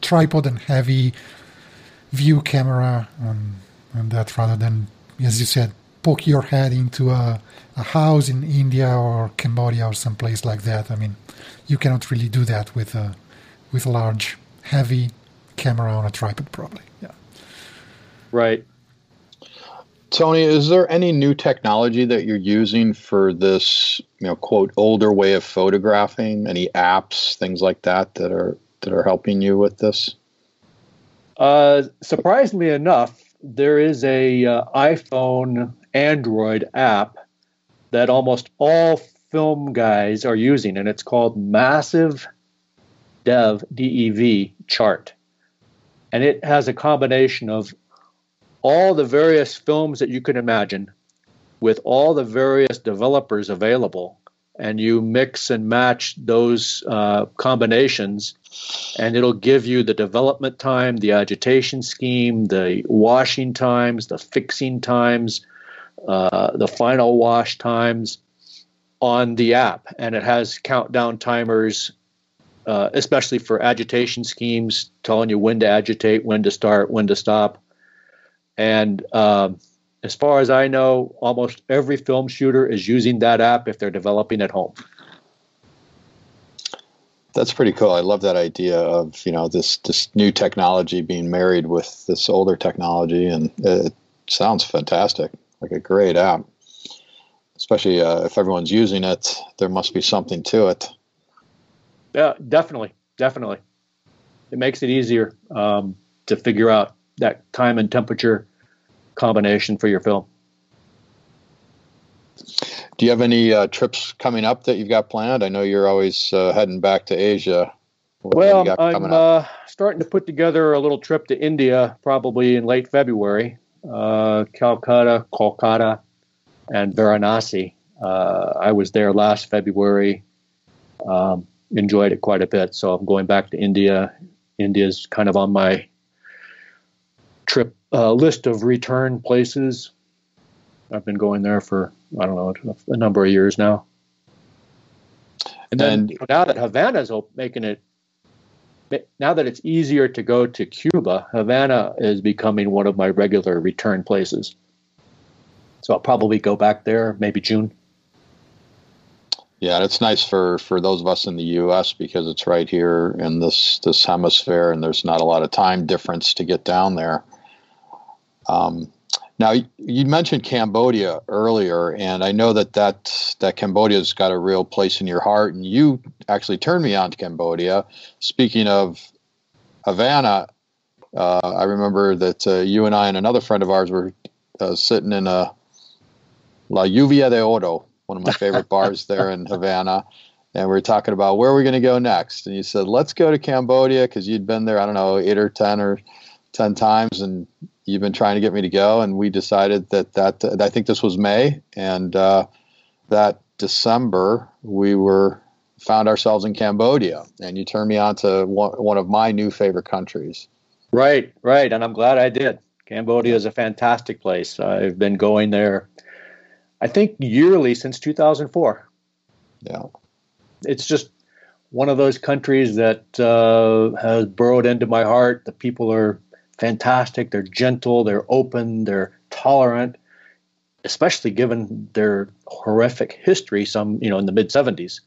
tripod 0.00 0.46
and 0.46 0.58
heavy 0.58 1.12
view 2.12 2.40
camera 2.42 3.08
and, 3.20 3.54
and 3.92 4.10
that 4.10 4.36
rather 4.36 4.56
than 4.56 4.86
as 5.22 5.40
you 5.40 5.46
said 5.46 5.72
poke 6.04 6.26
your 6.26 6.42
head 6.42 6.72
into 6.72 7.10
a, 7.10 7.40
a 7.76 7.82
house 7.82 8.28
in 8.28 8.44
India 8.44 8.88
or 8.88 9.30
Cambodia 9.38 9.86
or 9.86 9.94
someplace 9.94 10.44
like 10.44 10.62
that. 10.62 10.90
I 10.90 10.96
mean, 10.96 11.16
you 11.66 11.78
cannot 11.78 12.10
really 12.10 12.28
do 12.28 12.44
that 12.44 12.74
with 12.74 12.94
a 12.94 13.16
with 13.74 13.84
a 13.86 13.90
large, 13.90 14.38
heavy 14.62 15.10
camera 15.56 15.92
on 15.92 16.06
a 16.06 16.10
tripod, 16.10 16.50
probably. 16.52 16.84
Yeah. 17.02 17.10
Right. 18.30 18.64
Tony, 20.10 20.42
is 20.42 20.68
there 20.68 20.90
any 20.90 21.10
new 21.10 21.34
technology 21.34 22.04
that 22.04 22.24
you're 22.24 22.36
using 22.36 22.94
for 22.94 23.32
this, 23.32 24.00
you 24.20 24.28
know, 24.28 24.36
quote 24.36 24.72
older 24.76 25.12
way 25.12 25.34
of 25.34 25.42
photographing? 25.42 26.46
Any 26.46 26.68
apps, 26.68 27.36
things 27.36 27.60
like 27.60 27.82
that, 27.82 28.14
that 28.14 28.30
are 28.30 28.56
that 28.82 28.92
are 28.92 29.02
helping 29.02 29.42
you 29.42 29.58
with 29.58 29.78
this? 29.78 30.14
Uh, 31.36 31.82
surprisingly 32.00 32.68
enough, 32.68 33.24
there 33.42 33.80
is 33.80 34.04
a 34.04 34.44
uh, 34.44 34.64
iPhone 34.76 35.72
Android 35.94 36.68
app 36.74 37.16
that 37.90 38.08
almost 38.08 38.50
all 38.58 38.98
film 39.32 39.72
guys 39.72 40.24
are 40.24 40.36
using, 40.36 40.76
and 40.76 40.88
it's 40.88 41.02
called 41.02 41.36
Massive 41.36 42.28
Dev 43.24 43.64
DEV 43.74 44.50
chart. 44.66 45.14
And 46.12 46.22
it 46.22 46.44
has 46.44 46.68
a 46.68 46.72
combination 46.72 47.50
of 47.50 47.74
all 48.62 48.94
the 48.94 49.04
various 49.04 49.54
films 49.54 49.98
that 49.98 50.08
you 50.08 50.20
can 50.20 50.36
imagine 50.36 50.90
with 51.60 51.80
all 51.84 52.14
the 52.14 52.24
various 52.24 52.78
developers 52.78 53.50
available. 53.50 54.18
And 54.56 54.78
you 54.78 55.00
mix 55.00 55.50
and 55.50 55.68
match 55.68 56.14
those 56.16 56.84
uh, 56.86 57.26
combinations, 57.36 58.34
and 58.96 59.16
it'll 59.16 59.32
give 59.32 59.66
you 59.66 59.82
the 59.82 59.94
development 59.94 60.60
time, 60.60 60.96
the 60.96 61.12
agitation 61.12 61.82
scheme, 61.82 62.44
the 62.44 62.84
washing 62.86 63.52
times, 63.52 64.06
the 64.06 64.18
fixing 64.18 64.80
times, 64.80 65.44
uh, 66.06 66.56
the 66.56 66.68
final 66.68 67.18
wash 67.18 67.58
times 67.58 68.18
on 69.00 69.34
the 69.34 69.54
app. 69.54 69.88
And 69.98 70.14
it 70.14 70.22
has 70.22 70.58
countdown 70.58 71.18
timers 71.18 71.90
uh, 72.66 72.90
especially 72.94 73.38
for 73.38 73.62
agitation 73.62 74.24
schemes, 74.24 74.90
telling 75.02 75.30
you 75.30 75.38
when 75.38 75.60
to 75.60 75.66
agitate, 75.66 76.24
when 76.24 76.42
to 76.42 76.50
start, 76.50 76.90
when 76.90 77.06
to 77.06 77.16
stop. 77.16 77.62
And 78.56 79.04
um, 79.12 79.58
as 80.02 80.14
far 80.14 80.40
as 80.40 80.50
I 80.50 80.68
know, 80.68 81.14
almost 81.20 81.62
every 81.68 81.96
film 81.96 82.28
shooter 82.28 82.66
is 82.66 82.86
using 82.86 83.18
that 83.20 83.40
app 83.40 83.68
if 83.68 83.78
they're 83.78 83.90
developing 83.90 84.40
at 84.42 84.50
home. 84.50 84.74
That's 87.34 87.52
pretty 87.52 87.72
cool. 87.72 87.90
I 87.90 88.00
love 88.00 88.20
that 88.20 88.36
idea 88.36 88.78
of 88.78 89.26
you 89.26 89.32
know 89.32 89.48
this 89.48 89.78
this 89.78 90.14
new 90.14 90.30
technology 90.30 91.00
being 91.02 91.30
married 91.30 91.66
with 91.66 92.06
this 92.06 92.28
older 92.28 92.54
technology, 92.54 93.26
and 93.26 93.50
it 93.58 93.92
sounds 94.28 94.62
fantastic. 94.62 95.32
Like 95.60 95.72
a 95.72 95.80
great 95.80 96.16
app, 96.16 96.44
especially 97.56 98.00
uh, 98.00 98.20
if 98.24 98.38
everyone's 98.38 98.70
using 98.70 99.02
it. 99.02 99.34
There 99.58 99.68
must 99.68 99.94
be 99.94 100.00
something 100.00 100.44
to 100.44 100.68
it. 100.68 100.88
Yeah, 102.14 102.34
definitely, 102.48 102.94
definitely. 103.16 103.58
It 104.50 104.58
makes 104.58 104.82
it 104.82 104.90
easier 104.90 105.36
um, 105.50 105.96
to 106.26 106.36
figure 106.36 106.70
out 106.70 106.94
that 107.18 107.52
time 107.52 107.78
and 107.78 107.90
temperature 107.90 108.46
combination 109.16 109.76
for 109.76 109.88
your 109.88 110.00
film. 110.00 110.26
Do 112.96 113.04
you 113.04 113.10
have 113.10 113.20
any 113.20 113.52
uh, 113.52 113.66
trips 113.66 114.12
coming 114.12 114.44
up 114.44 114.64
that 114.64 114.76
you've 114.76 114.88
got 114.88 115.10
planned? 115.10 115.42
I 115.42 115.48
know 115.48 115.62
you're 115.62 115.88
always 115.88 116.32
uh, 116.32 116.52
heading 116.52 116.80
back 116.80 117.06
to 117.06 117.16
Asia. 117.16 117.72
What, 118.22 118.36
well, 118.36 118.76
I'm 118.78 119.12
uh, 119.12 119.44
starting 119.66 119.98
to 119.98 120.06
put 120.06 120.26
together 120.26 120.72
a 120.72 120.78
little 120.78 120.98
trip 120.98 121.26
to 121.26 121.38
India, 121.38 121.96
probably 122.02 122.56
in 122.56 122.64
late 122.64 122.88
February. 122.88 123.58
Uh, 123.88 124.44
Calcutta, 124.54 125.26
Kolkata, 125.32 126.00
and 126.68 126.94
Varanasi. 126.94 127.74
Uh, 128.02 128.54
I 128.60 128.72
was 128.72 128.92
there 128.92 129.12
last 129.12 129.50
February. 129.50 130.22
Um, 131.06 131.46
enjoyed 131.74 132.12
it 132.12 132.20
quite 132.20 132.42
a 132.42 132.46
bit. 132.46 132.74
So 132.74 132.94
I'm 132.94 133.04
going 133.04 133.26
back 133.26 133.50
to 133.50 133.58
India. 133.58 134.12
India's 134.58 135.06
kind 135.06 135.28
of 135.28 135.36
on 135.36 135.52
my 135.52 135.86
trip 137.46 137.76
uh, 137.92 138.12
list 138.12 138.46
of 138.46 138.62
return 138.62 139.20
places. 139.20 139.90
I've 140.92 141.04
been 141.04 141.16
going 141.16 141.42
there 141.42 141.60
for 141.60 141.92
I 142.20 142.26
don't 142.26 142.36
know 142.64 142.76
a 142.88 142.96
number 142.96 143.24
of 143.24 143.30
years 143.30 143.58
now. 143.58 143.84
And 145.70 145.80
then 145.80 145.92
and, 145.92 146.18
now 146.28 146.44
that 146.44 146.56
Havana's 146.56 147.10
making 147.34 147.64
it, 147.64 147.82
now 149.18 149.34
that 149.34 149.46
it's 149.46 149.60
easier 149.64 150.06
to 150.06 150.22
go 150.22 150.46
to 150.46 150.66
Cuba, 150.66 151.26
Havana 151.32 151.94
is 151.98 152.20
becoming 152.20 152.70
one 152.70 152.86
of 152.86 152.96
my 152.96 153.08
regular 153.08 153.58
return 153.58 154.04
places. 154.04 154.54
So 155.82 155.94
I'll 155.94 156.00
probably 156.00 156.38
go 156.38 156.54
back 156.54 156.84
there 156.84 157.16
maybe 157.18 157.40
June. 157.40 157.72
Yeah, 159.64 159.82
it's 159.82 159.98
nice 159.98 160.22
for, 160.22 160.58
for 160.58 160.78
those 160.78 161.00
of 161.00 161.06
us 161.06 161.24
in 161.24 161.36
the 161.36 161.42
U.S. 161.42 161.94
because 161.94 162.28
it's 162.28 162.46
right 162.46 162.68
here 162.68 163.16
in 163.18 163.40
this 163.40 163.78
this 163.78 164.04
hemisphere, 164.04 164.70
and 164.70 164.82
there's 164.82 165.06
not 165.06 165.22
a 165.22 165.24
lot 165.24 165.42
of 165.42 165.50
time 165.52 165.86
difference 165.86 166.34
to 166.34 166.44
get 166.44 166.66
down 166.66 166.96
there. 166.96 167.24
Um, 168.46 168.92
now, 169.38 169.54
you 169.78 170.04
mentioned 170.04 170.42
Cambodia 170.42 171.20
earlier, 171.28 171.94
and 171.94 172.22
I 172.22 172.30
know 172.30 172.52
that 172.52 172.74
that 172.74 173.34
that 173.40 173.56
Cambodia's 173.56 174.12
got 174.12 174.32
a 174.32 174.38
real 174.38 174.66
place 174.66 175.00
in 175.00 175.06
your 175.06 175.20
heart, 175.20 175.54
and 175.54 175.64
you 175.64 175.98
actually 176.28 176.58
turned 176.58 176.84
me 176.84 176.94
on 176.94 177.12
to 177.12 177.16
Cambodia. 177.16 177.86
Speaking 178.18 178.66
of 178.66 179.00
Havana, 179.86 180.46
uh, 181.16 181.40
I 181.42 181.64
remember 181.64 182.14
that 182.16 182.46
uh, 182.46 182.56
you 182.56 182.84
and 182.84 182.94
I 182.94 183.08
and 183.08 183.16
another 183.16 183.40
friend 183.40 183.62
of 183.62 183.70
ours 183.70 183.90
were 183.90 184.12
uh, 184.60 184.74
sitting 184.74 185.12
in 185.12 185.26
a 185.26 185.54
La 186.68 186.82
Lluvia 186.82 187.30
de 187.30 187.42
Oro 187.42 187.86
one 188.06 188.18
of 188.18 188.24
my 188.24 188.32
favorite 188.32 188.68
bars 188.68 189.06
there 189.06 189.30
in 189.30 189.46
Havana. 189.46 190.04
And 190.54 190.68
we 190.68 190.74
were 190.74 190.80
talking 190.80 191.14
about 191.14 191.36
where 191.38 191.52
we're 191.52 191.64
going 191.64 191.74
to 191.74 191.80
go 191.80 191.98
next. 191.98 192.46
And 192.46 192.54
you 192.54 192.62
said, 192.62 192.86
let's 192.86 193.12
go 193.12 193.30
to 193.30 193.38
Cambodia 193.38 194.02
because 194.02 194.28
you'd 194.28 194.46
been 194.46 194.66
there, 194.66 194.78
I 194.78 194.86
don't 194.86 194.94
know, 194.94 195.18
eight 195.18 195.38
or 195.38 195.48
10 195.48 195.80
or 195.80 196.00
10 196.52 196.74
times. 196.74 197.20
And 197.20 197.48
you've 197.86 198.00
been 198.00 198.12
trying 198.12 198.36
to 198.36 198.40
get 198.40 198.52
me 198.52 198.60
to 198.60 198.68
go. 198.68 199.00
And 199.00 199.18
we 199.18 199.30
decided 199.30 199.90
that, 199.90 200.12
that 200.12 200.60
I 200.60 200.68
think 200.68 200.86
this 200.86 201.02
was 201.02 201.18
May. 201.18 201.60
And 201.74 202.14
uh, 202.14 202.46
that 203.08 203.40
December, 203.58 204.48
we 204.62 204.94
were 204.94 205.40
found 205.80 206.08
ourselves 206.08 206.44
in 206.44 206.54
Cambodia, 206.54 207.24
and 207.40 207.58
you 207.58 207.64
turned 207.64 207.88
me 207.88 207.96
on 207.96 208.16
to 208.16 208.46
one, 208.46 208.72
one 208.72 208.96
of 208.96 209.08
my 209.08 209.32
new 209.32 209.50
favorite 209.50 209.84
countries. 209.84 210.48
Right, 210.92 211.32
right, 211.42 211.72
and 211.72 211.84
I'm 211.84 211.92
glad 211.92 212.18
I 212.18 212.30
did. 212.30 212.58
Cambodia 212.86 213.34
is 213.34 213.44
a 213.44 213.50
fantastic 213.50 214.20
place. 214.20 214.58
I've 214.60 214.98
been 214.98 215.16
going 215.16 215.50
there, 215.50 215.88
I 216.84 216.86
think, 216.86 217.16
yearly 217.18 217.74
since 217.74 217.98
2004. 217.98 218.86
Yeah, 219.62 219.84
it's 220.66 220.86
just 220.86 221.08
one 221.70 221.88
of 221.88 221.96
those 221.96 222.18
countries 222.18 222.76
that 222.76 223.18
uh, 223.18 223.96
has 224.00 224.26
burrowed 224.26 224.66
into 224.66 224.84
my 224.84 225.02
heart. 225.02 225.46
The 225.46 225.52
people 225.52 225.90
are 225.90 226.20
fantastic. 226.58 227.30
They're 227.30 227.42
gentle. 227.42 228.04
They're 228.04 228.26
open. 228.28 228.84
They're 228.84 229.18
tolerant, 229.30 229.96
especially 230.84 231.30
given 231.30 231.88
their 231.94 232.28
horrific 232.46 233.18
history. 233.22 233.64
Some, 233.64 233.98
you 234.02 234.10
know, 234.10 234.18
in 234.18 234.26
the 234.26 234.32
mid 234.32 234.50
70s. 234.50 235.00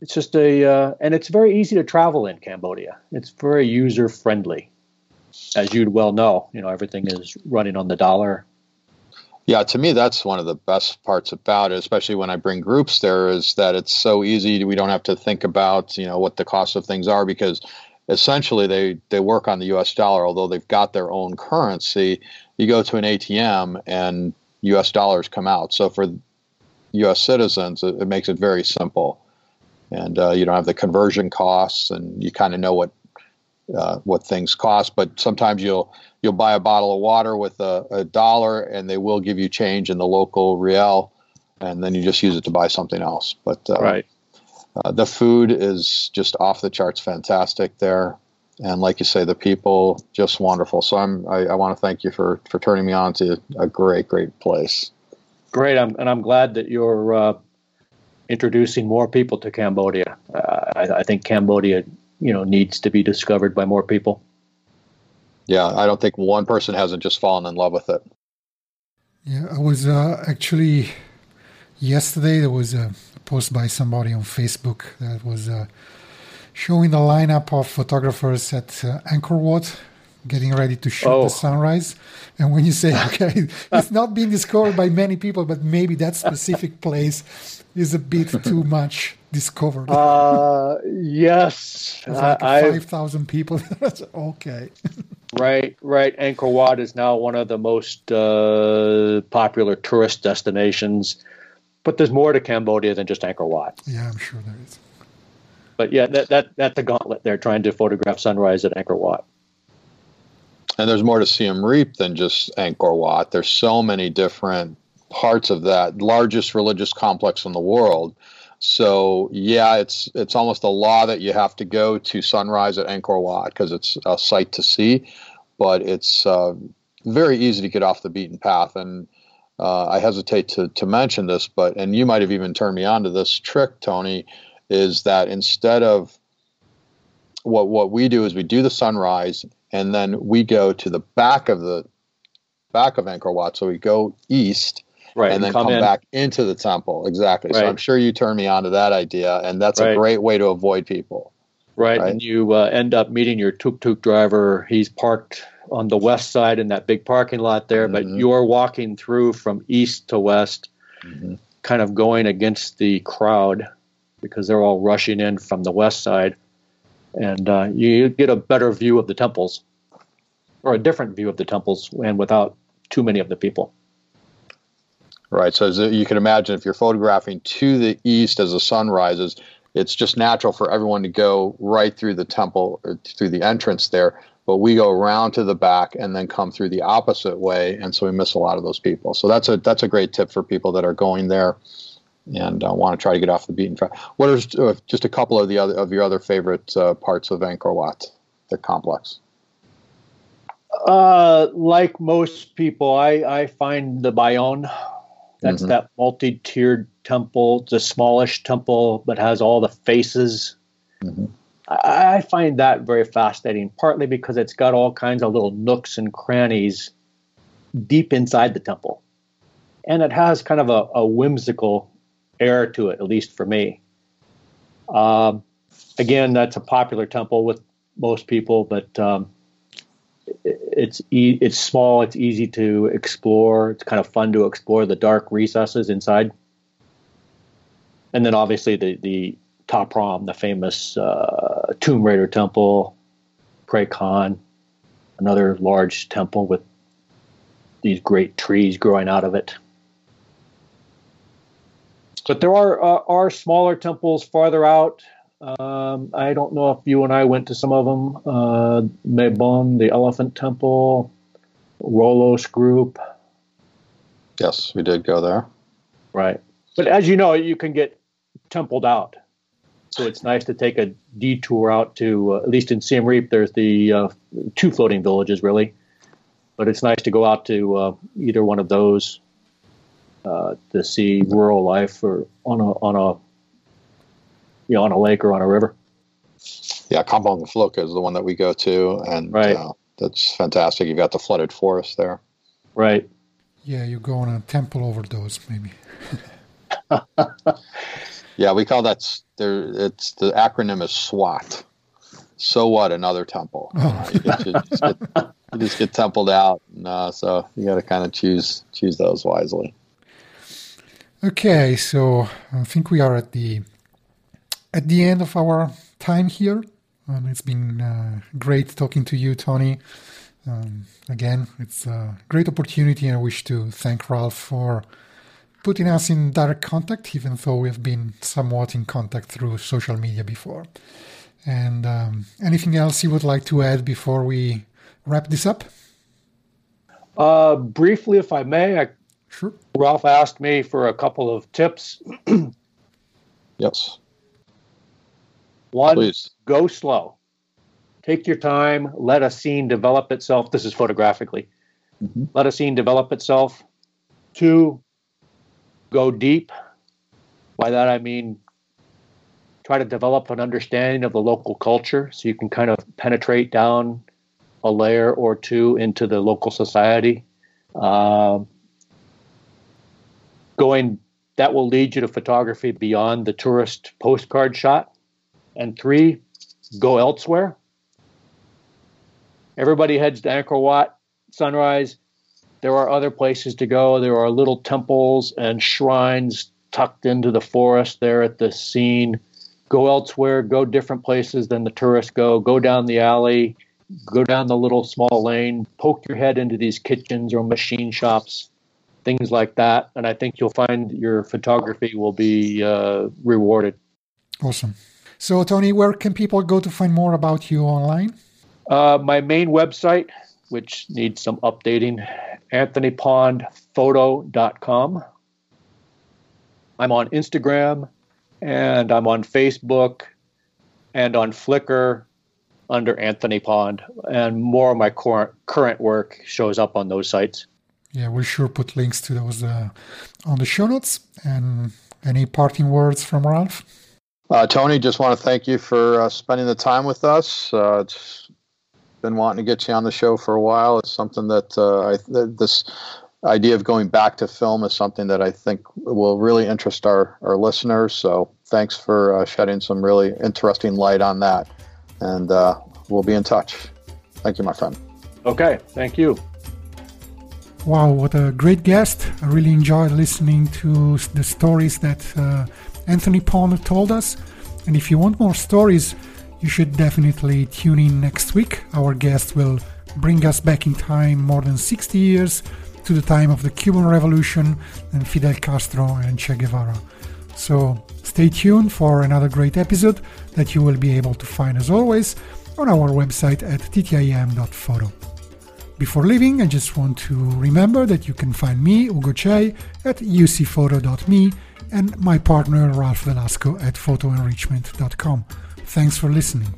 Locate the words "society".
366.50-367.22